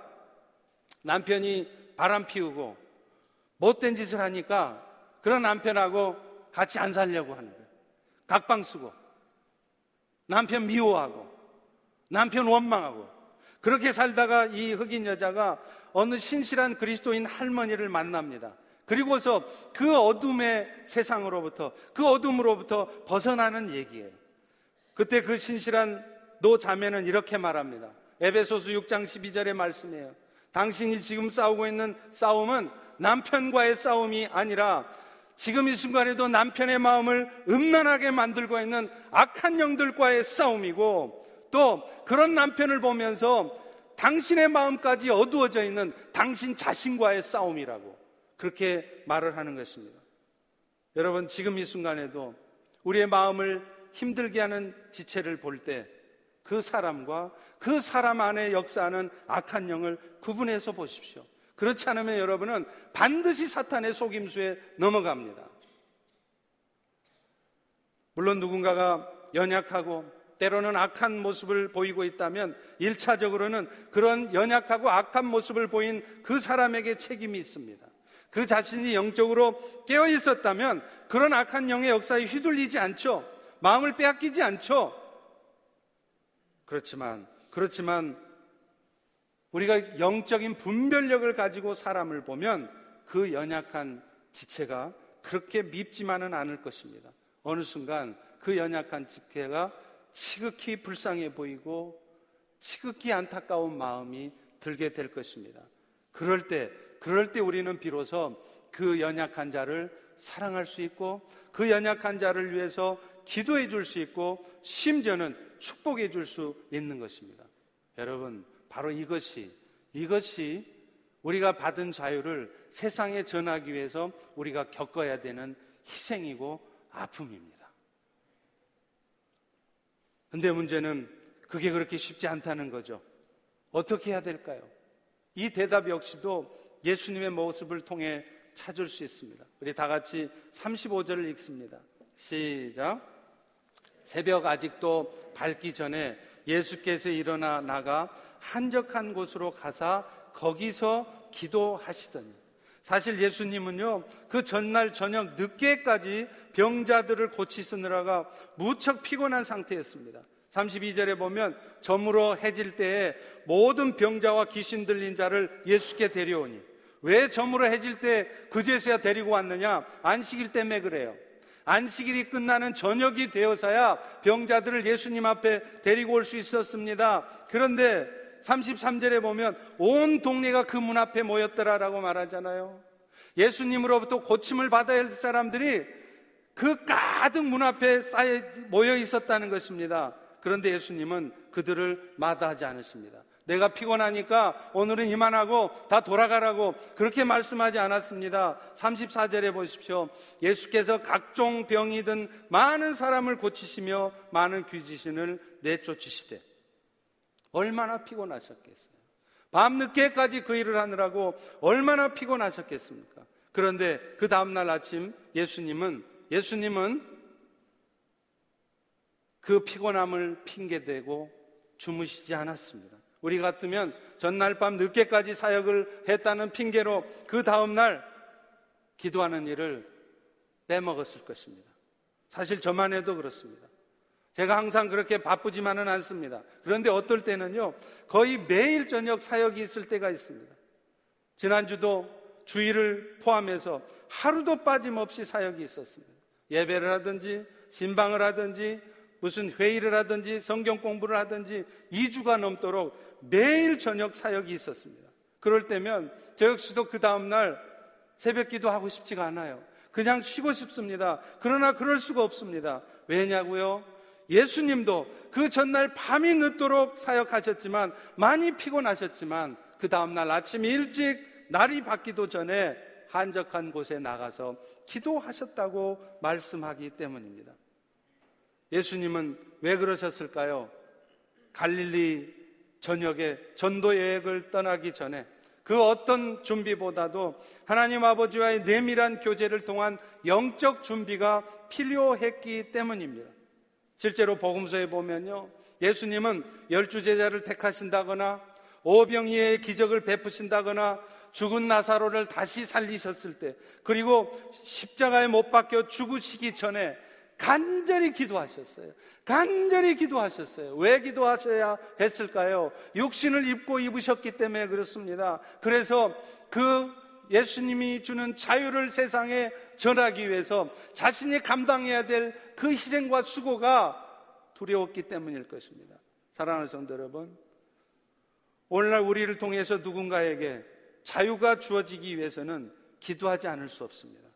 남편이 1.02 1.94
바람 1.96 2.26
피우고 2.26 2.78
못된 3.58 3.96
짓을 3.96 4.20
하니까 4.20 4.84
그런 5.22 5.42
남편하고 5.42 6.16
같이 6.52 6.80
안 6.80 6.94
살려고 6.94 7.34
하는 7.34 7.52
거예요. 7.52 7.66
각방 8.26 8.64
쓰고 8.64 8.92
남편 10.28 10.68
미워하고 10.68 11.30
남편 12.08 12.48
원망하고 12.48 13.08
그렇게 13.62 13.92
살다가 13.92 14.46
이 14.46 14.72
흑인 14.74 15.06
여자가 15.06 15.60
어느 15.92 16.18
신실한 16.18 16.76
그리스도인 16.78 17.26
할머니를 17.26 17.90
만납니다. 17.90 18.54
그리고서 18.90 19.44
그 19.72 19.96
어둠의 19.96 20.68
세상으로부터 20.88 21.72
그 21.94 22.08
어둠으로부터 22.08 22.90
벗어나는 23.06 23.76
얘기예요. 23.76 24.10
그때 24.96 25.22
그 25.22 25.38
신실한 25.38 26.04
노 26.40 26.58
자매는 26.58 27.06
이렇게 27.06 27.38
말합니다. 27.38 27.92
에베소스 28.20 28.72
6장 28.72 29.04
12절의 29.04 29.54
말씀이에요. 29.54 30.16
당신이 30.52 31.02
지금 31.02 31.30
싸우고 31.30 31.68
있는 31.68 31.96
싸움은 32.10 32.72
남편과의 32.98 33.76
싸움이 33.76 34.28
아니라 34.32 34.90
지금 35.36 35.68
이 35.68 35.76
순간에도 35.76 36.28
남편의 36.28 36.80
마음을 36.80 37.30
음란하게 37.48 38.10
만들고 38.10 38.60
있는 38.60 38.90
악한 39.12 39.60
영들과의 39.60 40.24
싸움이고 40.24 41.28
또 41.52 41.84
그런 42.06 42.34
남편을 42.34 42.82
보면서 42.82 43.56
당신의 43.98 44.48
마음까지 44.48 45.12
어두워져 45.12 45.64
있는 45.64 45.94
당신 46.12 46.56
자신과의 46.56 47.22
싸움이라고 47.22 48.00
그렇게 48.40 49.04
말을 49.06 49.38
하는 49.38 49.56
것입니다. 49.56 50.00
여러분, 50.96 51.28
지금 51.28 51.60
이 51.60 51.64
순간에도 51.64 52.34
우리의 52.84 53.06
마음을 53.06 53.64
힘들게 53.94 54.40
하는 54.40 54.74
지체를 54.92 55.38
볼 55.38 55.64
때 55.64 56.00
그 56.50 56.64
사람과 56.64 57.32
그 57.60 57.80
사람 57.80 58.22
안에 58.22 58.54
역사하는 58.54 59.12
악한 59.28 59.70
영을 59.70 60.00
구분해서 60.20 60.72
보십시오. 60.72 61.24
그렇지 61.56 61.88
않으면 61.88 62.18
여러분은 62.18 62.66
반드시 62.92 63.48
사탄의 63.48 63.94
속임수에 63.94 64.58
넘어갑니다. 64.78 65.48
물론 68.16 68.40
누군가가 68.40 69.14
연약하고 69.36 70.12
때로는 70.40 70.76
악한 70.76 71.20
모습을 71.22 71.68
보이고 71.68 72.04
있다면 72.04 72.58
1차적으로는 72.82 73.70
그런 73.92 74.34
연약하고 74.34 74.90
악한 74.90 75.26
모습을 75.26 75.68
보인 75.68 76.04
그 76.24 76.40
사람에게 76.40 76.98
책임이 76.98 77.38
있습니다. 77.38 77.86
그 78.30 78.46
자신이 78.46 78.94
영적으로 78.94 79.86
깨어 79.86 80.08
있었다면 80.08 80.84
그런 81.08 81.34
악한 81.34 81.70
영의 81.70 81.90
역사에 81.90 82.26
휘둘리지 82.26 82.78
않죠. 82.78 83.28
마음을 83.60 83.96
빼앗기지 83.96 84.42
않죠. 84.42 84.96
그렇지만, 86.66 87.28
그렇지만 87.50 88.18
우리가 89.52 90.00
영적인 90.00 90.56
분별력을 90.58 91.34
가지고 91.34 91.74
사람을 91.74 92.24
보면 92.24 92.72
그 93.06 93.34
연약한 93.34 94.04
지체가 94.32 94.94
그렇게 95.24 95.64
밉지만은 95.64 96.34
않을 96.34 96.62
것입니다. 96.62 97.12
어느 97.42 97.64
순간 97.64 98.16
그 98.40 98.56
연약한 98.56 99.10
지체가 99.10 99.74
지극히 100.14 100.82
불쌍해 100.82 101.34
보이고 101.34 102.00
지극히 102.60 103.12
안타까운 103.12 103.78
마음이 103.78 104.32
들게 104.60 104.90
될 104.90 105.12
것입니다. 105.12 105.62
그럴 106.12 106.48
때, 106.48 106.72
그럴 107.00 107.32
때 107.32 107.40
우리는 107.40 107.80
비로소 107.80 108.44
그 108.72 109.00
연약한 109.00 109.52
자를 109.52 109.90
사랑할 110.16 110.66
수 110.66 110.82
있고 110.82 111.28
그 111.52 111.70
연약한 111.70 112.20
자를 112.20 112.54
위해서 112.54 113.00
기도해 113.26 113.70
줄 113.70 113.86
수 113.86 114.00
있고 114.00 114.46
심지어는 114.62 115.36
축복해 115.60 116.10
줄 116.10 116.26
수 116.26 116.56
있는 116.72 117.00
것입니다. 117.00 117.46
여러분, 117.98 118.46
바로 118.70 118.92
이것이, 118.92 119.52
이것이 119.94 120.66
우리가 121.22 121.54
받은 121.54 121.92
자유를 121.92 122.54
세상에 122.72 123.24
전하기 123.24 123.74
위해서 123.74 124.12
우리가 124.36 124.72
겪어야 124.72 125.20
되는 125.20 125.56
희생이고 125.86 126.60
아픔입니다. 126.92 127.72
근데 130.30 130.52
문제는 130.52 131.10
그게 131.48 131.72
그렇게 131.72 131.98
쉽지 131.98 132.28
않다는 132.28 132.70
거죠. 132.70 133.02
어떻게 133.72 134.12
해야 134.12 134.22
될까요? 134.22 134.62
이 135.36 135.50
대답 135.50 135.90
역시도 135.90 136.60
예수님의 136.84 137.30
모습을 137.32 137.82
통해 137.82 138.26
찾을 138.54 138.88
수 138.88 139.04
있습니다. 139.04 139.46
우리 139.62 139.74
다 139.74 139.88
같이 139.88 140.30
35절을 140.54 141.30
읽습니다. 141.32 141.78
시작. 142.18 143.02
새벽 144.04 144.46
아직도 144.46 145.34
밝기 145.36 145.74
전에 145.74 146.18
예수께서 146.48 147.10
일어나 147.10 147.62
나가 147.62 148.10
한적한 148.40 149.14
곳으로 149.14 149.52
가사 149.52 150.04
거기서 150.34 151.30
기도하시더니 151.32 152.40
사실 152.82 153.22
예수님은요, 153.22 154.04
그 154.30 154.44
전날 154.44 154.94
저녁 154.94 155.36
늦게까지 155.36 156.28
병자들을 156.54 157.30
고치시느라가 157.32 158.28
무척 158.56 159.04
피곤한 159.04 159.44
상태였습니다. 159.44 160.22
32절에 160.52 161.18
보면 161.18 161.56
저물어 161.82 162.36
해질 162.36 162.76
때에 162.76 163.14
모든 163.46 163.96
병자와 163.96 164.46
귀신 164.46 164.88
들린 164.88 165.16
자를 165.16 165.62
예수께 165.68 166.08
데려오니 166.08 166.69
왜 167.02 167.30
저물어 167.30 167.66
해질 167.66 168.00
때 168.00 168.28
그제서야 168.50 168.98
데리고 168.98 169.32
왔느냐? 169.32 169.86
안식일 170.04 170.52
때문에 170.52 170.82
그래요. 170.82 171.16
안식일이 171.66 172.26
끝나는 172.26 172.74
저녁이 172.74 173.30
되어서야 173.32 173.98
병자들을 174.24 174.86
예수님 174.86 175.26
앞에 175.26 175.82
데리고 175.84 176.14
올 176.14 176.24
수 176.24 176.36
있었습니다. 176.38 177.26
그런데 177.50 178.10
33절에 178.44 179.22
보면 179.22 179.56
온 179.78 180.22
동네가 180.22 180.64
그 180.64 180.78
문 180.78 180.98
앞에 180.98 181.22
모였더라라고 181.24 182.02
말하잖아요. 182.02 182.82
예수님으로부터 183.38 184.22
고침을 184.24 184.70
받아야 184.70 185.00
할 185.00 185.12
사람들이 185.12 185.86
그 186.56 186.84
가득 186.86 187.46
문 187.46 187.62
앞에 187.62 188.02
쌓여 188.02 188.42
모여 188.68 188.96
있었다는 188.98 189.50
것입니다. 189.50 190.16
그런데 190.42 190.72
예수님은 190.74 191.32
그들을 191.52 192.14
마다하지 192.18 192.66
않으십니다. 192.66 193.24
내가 193.50 193.70
피곤하니까 193.70 194.72
오늘은 194.74 195.08
이만하고 195.10 195.72
다 195.90 196.02
돌아가라고 196.02 196.76
그렇게 196.96 197.24
말씀하지 197.24 197.80
않았습니다. 197.80 198.60
34절에 198.76 199.52
보십시오. 199.52 200.10
예수께서 200.44 201.02
각종 201.02 201.66
병이 201.66 202.04
든 202.04 202.30
많은 202.50 202.94
사람을 202.94 203.38
고치시며 203.38 204.12
많은 204.32 204.68
귀지신을 204.68 205.58
내쫓으시되 205.62 206.40
얼마나 207.52 208.04
피곤하셨겠어요. 208.04 209.00
밤늦게까지 209.52 210.44
그 210.44 210.56
일을 210.56 210.78
하느라고 210.78 211.34
얼마나 211.60 212.14
피곤하셨겠습니까? 212.14 213.26
그런데 213.52 214.00
그 214.20 214.28
다음날 214.28 214.70
아침 214.70 215.16
예수님은 215.34 216.06
예수님은 216.30 217.18
그 219.40 219.64
피곤함을 219.64 220.44
핑계대고 220.46 221.32
주무시지 221.80 222.36
않았습니다. 222.36 222.99
우리 223.22 223.40
같으면 223.40 223.94
전날 224.18 224.56
밤 224.56 224.78
늦게까지 224.78 225.34
사역을 225.34 226.04
했다는 226.08 226.52
핑계로 226.52 227.06
그 227.28 227.44
다음날 227.44 228.04
기도하는 228.98 229.48
일을 229.48 229.88
빼먹었을 230.68 231.26
것입니다. 231.26 231.70
사실 232.30 232.62
저만 232.62 232.94
해도 232.94 233.16
그렇습니다. 233.16 233.68
제가 234.34 234.56
항상 234.56 234.88
그렇게 234.88 235.18
바쁘지만은 235.18 235.88
않습니다. 235.88 236.44
그런데 236.64 236.90
어떨 236.90 237.22
때는요, 237.22 237.74
거의 238.08 238.38
매일 238.38 238.88
저녁 238.88 239.22
사역이 239.22 239.60
있을 239.62 239.88
때가 239.88 240.10
있습니다. 240.12 240.56
지난주도 241.36 242.08
주일을 242.46 243.18
포함해서 243.22 243.82
하루도 244.10 244.64
빠짐없이 244.64 245.24
사역이 245.24 245.64
있었습니다. 245.64 246.14
예배를 246.52 246.92
하든지, 246.92 247.46
신방을 247.70 248.22
하든지, 248.22 248.82
무슨 249.20 249.52
회의를 249.52 249.94
하든지, 249.94 250.40
성경 250.40 250.78
공부를 250.80 251.18
하든지 251.18 251.66
2주가 251.92 252.40
넘도록 252.40 253.20
매일 253.22 253.78
저녁 253.78 254.16
사역이 254.16 254.54
있었습니다. 254.54 255.10
그럴 255.40 255.68
때면 255.68 256.12
저 256.36 256.48
역시도 256.48 256.86
그 256.86 257.00
다음날 257.00 257.60
새벽 258.18 258.50
기도 258.50 258.70
하고 258.70 258.90
싶지가 258.90 259.26
않아요. 259.26 259.62
그냥 259.92 260.22
쉬고 260.22 260.54
싶습니다. 260.54 261.20
그러나 261.40 261.74
그럴 261.74 262.00
수가 262.00 262.24
없습니다. 262.24 262.82
왜냐고요? 263.08 263.84
예수님도 264.30 265.08
그 265.32 265.50
전날 265.50 265.94
밤이 265.94 266.36
늦도록 266.36 266.98
사역하셨지만 266.98 267.94
많이 268.16 268.52
피곤하셨지만 268.56 269.58
그 269.80 269.90
다음날 269.90 270.30
아침 270.30 270.66
일찍 270.66 271.20
날이 271.50 271.82
밝기도 271.82 272.28
전에 272.28 272.78
한적한 273.10 273.72
곳에 273.72 273.98
나가서 273.98 274.56
기도하셨다고 274.86 276.20
말씀하기 276.22 276.92
때문입니다. 276.92 277.54
예수님은 278.72 279.38
왜 279.62 279.78
그러셨을까요? 279.78 280.70
갈릴리 281.54 282.34
저녁에 282.80 283.38
전도 283.56 283.98
여행을 283.98 284.52
떠나기 284.52 284.94
전에 284.94 285.26
그 285.64 285.82
어떤 285.84 286.44
준비보다도 286.44 287.36
하나님 287.66 288.04
아버지와의 288.04 288.64
내밀한 288.64 289.20
교제를 289.20 289.66
통한 289.66 289.98
영적 290.26 290.84
준비가 290.84 291.44
필요했기 291.70 292.72
때문입니다. 292.72 293.30
실제로 293.96 294.38
복음서에 294.38 294.90
보면요. 294.90 295.50
예수님은 295.82 296.44
열주 296.72 297.04
제자를 297.04 297.44
택하신다거나 297.44 298.42
오병이의 298.84 299.62
기적을 299.62 300.02
베푸신다거나 300.02 301.00
죽은 301.34 301.68
나사로를 301.68 302.26
다시 302.26 302.66
살리셨을 302.66 303.38
때 303.38 303.56
그리고 303.84 304.32
십자가에 304.64 305.28
못 305.28 305.52
박혀 305.52 305.88
죽으시기 305.88 306.56
전에 306.56 306.98
간절히 307.40 308.12
기도하셨어요. 308.14 308.94
간절히 309.26 309.96
기도하셨어요. 309.96 310.76
왜 310.76 311.02
기도하셔야 311.02 311.78
했을까요? 312.00 312.72
육신을 312.96 313.48
입고 313.48 313.80
입으셨기 313.80 314.34
때문에 314.34 314.68
그렇습니다. 314.68 315.40
그래서 315.62 316.16
그 316.52 316.94
예수님이 317.32 318.04
주는 318.04 318.36
자유를 318.36 318.92
세상에 318.92 319.52
전하기 319.78 320.30
위해서 320.30 320.70
자신이 320.94 321.40
감당해야 321.40 322.06
될 322.06 322.50
그 322.60 322.72
희생과 322.72 323.22
수고가 323.22 324.06
두려웠기 324.54 325.04
때문일 325.04 325.48
것입니다. 325.48 325.98
사랑하는 326.34 326.68
성도 326.68 326.94
여러분, 326.94 327.38
오늘날 328.68 329.00
우리를 329.00 329.38
통해서 329.38 329.78
누군가에게 329.78 330.66
자유가 331.04 331.60
주어지기 331.60 332.18
위해서는 332.18 332.74
기도하지 333.00 333.48
않을 333.48 333.70
수 333.70 333.86
없습니다. 333.86 334.28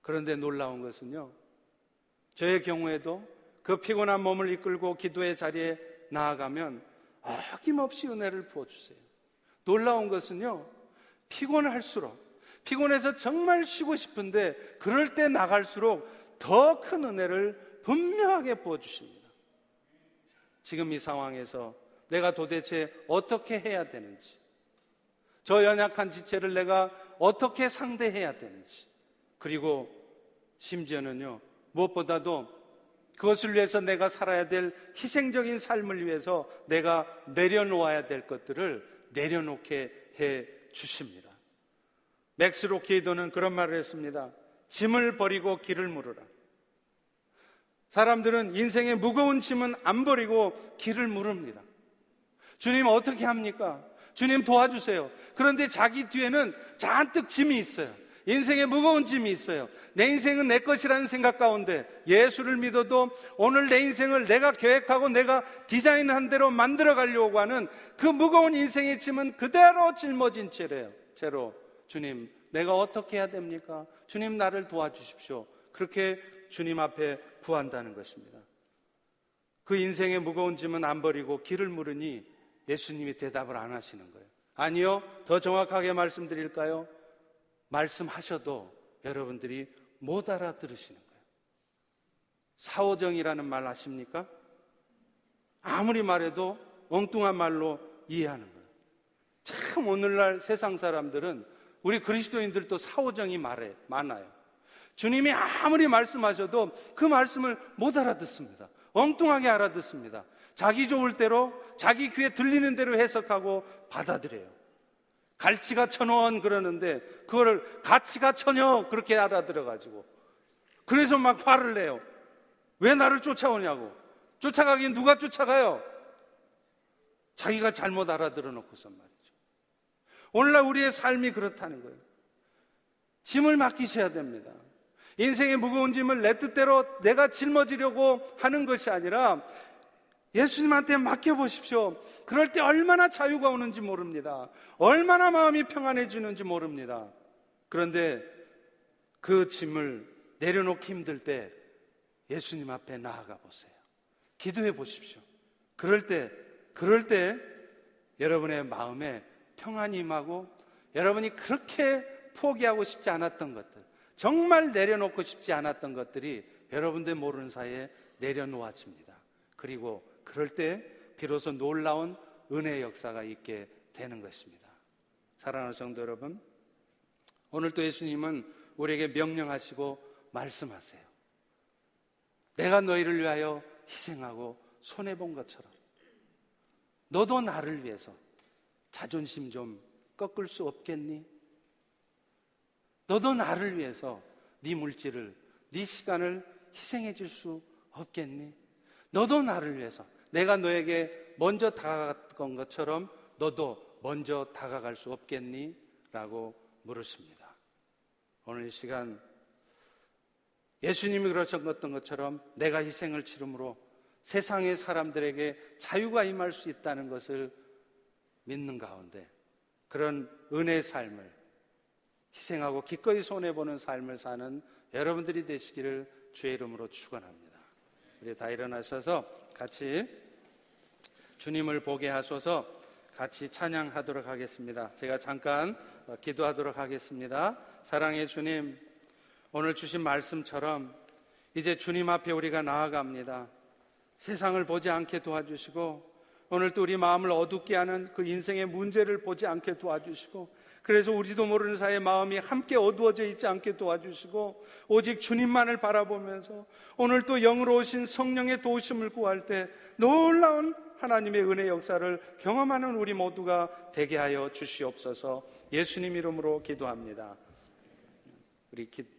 그런데 0.00 0.36
놀라운 0.36 0.80
것은요, 0.80 1.32
저의 2.36 2.62
경우에도 2.62 3.26
그 3.62 3.78
피곤한 3.78 4.22
몸을 4.22 4.50
이끌고 4.52 4.96
기도의 4.96 5.36
자리에 5.36 5.78
나아가면 6.10 6.82
아낌없이 7.22 8.06
은혜를 8.06 8.48
부어주세요. 8.48 8.96
놀라운 9.64 10.08
것은요, 10.08 10.64
피곤할수록, 11.28 12.16
피곤해서 12.62 13.16
정말 13.16 13.64
쉬고 13.64 13.96
싶은데, 13.96 14.54
그럴 14.78 15.14
때 15.14 15.28
나갈수록 15.28 16.08
더 16.38 16.78
큰 16.80 17.04
은혜를 17.04 17.80
분명하게 17.82 18.56
부어주십니다. 18.56 19.28
지금 20.62 20.92
이 20.92 20.98
상황에서 20.98 21.74
내가 22.08 22.32
도대체 22.32 22.92
어떻게 23.08 23.58
해야 23.58 23.88
되는지, 23.88 24.38
저 25.42 25.64
연약한 25.64 26.10
지체를 26.10 26.52
내가 26.54 26.90
어떻게 27.18 27.68
상대해야 27.68 28.38
되는지, 28.38 28.86
그리고 29.38 29.88
심지어는요, 30.58 31.40
무엇보다도 31.76 32.56
그것을 33.16 33.54
위해서 33.54 33.80
내가 33.80 34.08
살아야 34.08 34.48
될 34.48 34.74
희생적인 34.96 35.58
삶을 35.58 36.04
위해서 36.06 36.50
내가 36.66 37.06
내려놓아야 37.26 38.06
될 38.06 38.26
것들을 38.26 38.86
내려놓게 39.10 40.10
해 40.18 40.46
주십니다. 40.72 41.30
맥스 42.34 42.66
루케이도는 42.66 43.30
그런 43.30 43.54
말을 43.54 43.78
했습니다. 43.78 44.32
짐을 44.68 45.16
버리고 45.16 45.58
길을 45.58 45.88
물으라. 45.88 46.22
사람들은 47.90 48.56
인생의 48.56 48.96
무거운 48.96 49.40
짐은 49.40 49.74
안 49.84 50.04
버리고 50.04 50.74
길을 50.76 51.08
물읍니다. 51.08 51.62
주님 52.58 52.86
어떻게 52.86 53.24
합니까? 53.24 53.82
주님 54.12 54.44
도와주세요. 54.44 55.10
그런데 55.34 55.68
자기 55.68 56.08
뒤에는 56.08 56.54
잔뜩 56.76 57.28
짐이 57.28 57.58
있어요. 57.58 57.94
인생에 58.26 58.66
무거운 58.66 59.04
짐이 59.04 59.30
있어요. 59.30 59.68
내 59.94 60.06
인생은 60.06 60.48
내 60.48 60.58
것이라는 60.58 61.06
생각 61.06 61.38
가운데 61.38 61.88
예수를 62.08 62.56
믿어도 62.56 63.10
오늘 63.36 63.68
내 63.68 63.78
인생을 63.80 64.26
내가 64.26 64.50
계획하고 64.52 65.08
내가 65.08 65.44
디자인한 65.68 66.28
대로 66.28 66.50
만들어 66.50 66.96
가려고 66.96 67.38
하는 67.38 67.68
그 67.96 68.06
무거운 68.06 68.54
인생의 68.54 68.98
짐은 68.98 69.36
그대로 69.36 69.94
짊어진 69.94 70.50
채래요. 70.50 70.92
채로 71.14 71.54
주님, 71.86 72.28
내가 72.50 72.74
어떻게 72.74 73.18
해야 73.18 73.28
됩니까? 73.28 73.86
주님 74.08 74.36
나를 74.36 74.66
도와주십시오. 74.66 75.46
그렇게 75.70 76.20
주님 76.50 76.80
앞에 76.80 77.18
구한다는 77.42 77.94
것입니다. 77.94 78.40
그 79.62 79.76
인생의 79.76 80.18
무거운 80.18 80.56
짐은 80.56 80.84
안 80.84 81.00
버리고 81.00 81.42
길을 81.42 81.68
물으니 81.68 82.24
예수님이 82.68 83.14
대답을 83.14 83.56
안 83.56 83.72
하시는 83.72 84.10
거예요. 84.10 84.26
아니요, 84.54 85.02
더 85.26 85.38
정확하게 85.38 85.92
말씀드릴까요? 85.92 86.88
말씀하셔도 87.68 88.74
여러분들이 89.04 89.72
못 89.98 90.28
알아들으시는 90.28 91.00
거예요. 91.00 91.22
사오정이라는 92.56 93.44
말 93.44 93.66
아십니까? 93.66 94.26
아무리 95.62 96.02
말해도 96.02 96.58
엉뚱한 96.88 97.36
말로 97.36 97.80
이해하는 98.08 98.44
거예요. 98.52 98.66
참 99.44 99.86
오늘날 99.88 100.40
세상 100.40 100.76
사람들은 100.76 101.46
우리 101.82 102.00
그리스도인들도 102.00 102.78
사오정이 102.78 103.38
말해 103.38 103.74
많아요. 103.86 104.26
주님이 104.96 105.30
아무리 105.30 105.86
말씀하셔도 105.86 106.72
그 106.94 107.04
말씀을 107.04 107.58
못 107.76 107.96
알아듣습니다. 107.96 108.68
엉뚱하게 108.92 109.48
알아듣습니다. 109.48 110.24
자기 110.54 110.88
좋을 110.88 111.16
대로 111.16 111.52
자기 111.76 112.10
귀에 112.10 112.30
들리는 112.30 112.74
대로 112.74 112.98
해석하고 112.98 113.62
받아들여요. 113.90 114.50
갈치가 115.38 115.88
천원 115.88 116.40
그러는데 116.40 117.00
그거를 117.26 117.82
가치가 117.82 118.32
천여 118.32 118.88
그렇게 118.88 119.16
알아들어 119.16 119.64
가지고 119.64 120.04
그래서 120.86 121.18
막 121.18 121.46
화를 121.46 121.74
내요. 121.74 122.00
왜 122.78 122.94
나를 122.94 123.20
쫓아오냐고. 123.20 123.94
쫓아가긴 124.38 124.94
누가 124.94 125.16
쫓아가요? 125.16 125.82
자기가 127.34 127.72
잘못 127.72 128.08
알아들어 128.08 128.50
놓고선 128.52 128.96
말이죠. 128.96 129.32
오늘날 130.32 130.62
우리의 130.62 130.92
삶이 130.92 131.32
그렇다는 131.32 131.82
거예요. 131.82 131.96
짐을 133.24 133.56
맡기셔야 133.56 134.10
됩니다. 134.10 134.52
인생의 135.18 135.56
무거운 135.56 135.92
짐을 135.92 136.20
내 136.20 136.38
뜻대로 136.38 136.84
내가 137.00 137.28
짊어지려고 137.28 138.20
하는 138.38 138.66
것이 138.66 138.90
아니라 138.90 139.42
예수님한테 140.36 140.98
맡겨보십시오. 140.98 141.96
그럴 142.26 142.52
때 142.52 142.60
얼마나 142.60 143.08
자유가 143.08 143.48
오는지 143.48 143.80
모릅니다. 143.80 144.50
얼마나 144.76 145.30
마음이 145.30 145.64
평안해지는지 145.64 146.44
모릅니다. 146.44 147.10
그런데 147.68 148.22
그 149.20 149.48
짐을 149.48 150.06
내려놓기 150.38 150.92
힘들 150.92 151.20
때 151.20 151.50
예수님 152.28 152.70
앞에 152.70 152.98
나아가 152.98 153.36
보세요. 153.38 153.72
기도해 154.36 154.72
보십시오. 154.72 155.20
그럴 155.74 156.06
때, 156.06 156.30
그럴 156.74 157.06
때 157.06 157.36
여러분의 158.20 158.64
마음에 158.64 159.24
평안이 159.56 159.98
임하고 159.98 160.46
여러분이 160.94 161.30
그렇게 161.30 162.04
포기하고 162.34 162.84
싶지 162.84 163.08
않았던 163.08 163.54
것들, 163.54 163.82
정말 164.16 164.72
내려놓고 164.72 165.22
싶지 165.22 165.52
않았던 165.52 165.94
것들이 165.94 166.44
여러분들 166.72 167.14
모르는 167.14 167.48
사이에 167.48 167.90
내려놓아집니다. 168.18 169.14
그리고 169.56 170.06
그럴 170.26 170.48
때 170.48 170.84
비로소 171.16 171.52
놀라운 171.52 172.16
은혜의 172.52 172.82
역사가 172.82 173.22
있게 173.22 173.68
되는 173.92 174.20
것입니다. 174.20 174.68
사랑하는 175.38 175.72
성도 175.72 176.02
여러분, 176.02 176.40
오늘 177.50 177.70
또 177.70 177.82
예수님은 177.82 178.52
우리에게 178.76 179.08
명령하시고 179.08 180.04
말씀하세요. 180.32 181.06
내가 182.56 182.80
너희를 182.80 183.18
위하여 183.18 183.62
희생하고 183.88 184.60
손해본 184.80 185.34
것처럼 185.34 185.70
너도 187.08 187.40
나를 187.40 187.84
위해서 187.84 188.14
자존심 188.90 189.48
좀 189.48 189.80
꺾을 190.16 190.48
수 190.48 190.66
없겠니? 190.66 191.24
너도 193.06 193.32
나를 193.32 193.78
위해서 193.78 194.20
네 194.60 194.74
물질을, 194.74 195.34
네 195.70 195.84
시간을 195.84 196.44
희생해 196.74 197.14
줄 197.14 197.28
수 197.28 197.62
없겠니? 197.92 198.52
너도 199.10 199.40
나를 199.40 199.78
위해서 199.78 200.06
내가 200.36 200.58
너에게 200.58 201.34
먼저 201.38 201.70
다가갔던 201.70 202.56
것처럼 202.56 203.08
너도 203.38 203.98
먼저 204.02 204.46
다가갈 204.54 204.94
수 204.94 205.10
없겠니? 205.10 205.74
라고 206.12 206.54
물으십니다. 206.82 207.56
오늘 208.44 208.66
이 208.66 208.70
시간 208.70 209.18
예수님이 210.82 211.32
그러셨던 211.32 211.90
것처럼 211.90 212.42
내가 212.54 212.84
희생을 212.84 213.24
치름으로 213.24 213.78
세상의 214.20 214.76
사람들에게 214.76 215.78
자유가 215.78 216.22
임할 216.22 216.52
수 216.52 216.68
있다는 216.68 217.08
것을 217.08 217.50
믿는 218.44 218.76
가운데 218.76 219.26
그런 219.88 220.30
은혜의 220.52 220.82
삶을 220.82 221.32
희생하고 222.34 222.82
기꺼이 222.82 223.22
손해보는 223.22 223.78
삶을 223.78 224.18
사는 224.18 224.60
여러분들이 224.92 225.46
되시기를 225.46 226.30
주의 226.34 226.52
이름으로 226.54 226.88
축원합니다. 226.88 227.58
우리 228.20 228.34
다 228.34 228.50
일어나셔서 228.50 229.46
같이 229.54 230.25
주님을 231.38 231.80
보게 231.80 232.08
하소서 232.08 232.66
같이 233.16 233.48
찬양하도록 233.48 234.26
하겠습니다. 234.26 234.90
제가 234.96 235.18
잠깐 235.18 235.76
기도하도록 236.20 236.76
하겠습니다. 236.76 237.58
사랑의 237.82 238.26
주님, 238.28 238.78
오늘 239.52 239.74
주신 239.74 240.02
말씀처럼 240.02 240.94
이제 241.54 241.76
주님 241.76 242.08
앞에 242.08 242.32
우리가 242.32 242.62
나아갑니다. 242.62 243.48
세상을 244.18 244.62
보지 244.66 244.90
않게 244.90 245.20
도와주시고 245.20 246.16
오늘 246.50 246.72
또 246.72 246.82
우리 246.82 246.96
마음을 246.96 247.30
어둡게 247.32 247.74
하는 247.74 248.08
그 248.14 248.24
인생의 248.24 248.66
문제를 248.66 249.22
보지 249.22 249.46
않게 249.46 249.78
도와주시고 249.78 250.54
그래서 250.82 251.10
우리도 251.12 251.46
모르는 251.46 251.76
사이에 251.76 251.98
마음이 251.98 252.38
함께 252.38 252.76
어두워져 252.76 253.24
있지 253.24 253.46
않게 253.46 253.76
도와주시고 253.76 254.64
오직 254.88 255.20
주님만을 255.20 255.78
바라보면서 255.78 256.64
오늘 256.96 257.22
또 257.22 257.38
영으로 257.38 257.76
오신 257.76 258.06
성령의 258.06 258.62
도우심을 258.62 259.10
구할 259.10 259.46
때 259.46 259.68
놀라운 259.96 260.74
하나님의 260.98 261.42
은혜 261.50 261.68
역사를 261.68 262.20
경험하는 262.38 262.96
우리 262.96 263.12
모두가 263.14 263.92
되게 263.92 264.16
하여 264.16 264.50
주시옵소서 264.52 265.46
예수님 265.72 266.16
이름으로 266.16 266.62
기도합니다. 266.62 267.36
우리 268.72 268.90
기, 268.90 269.06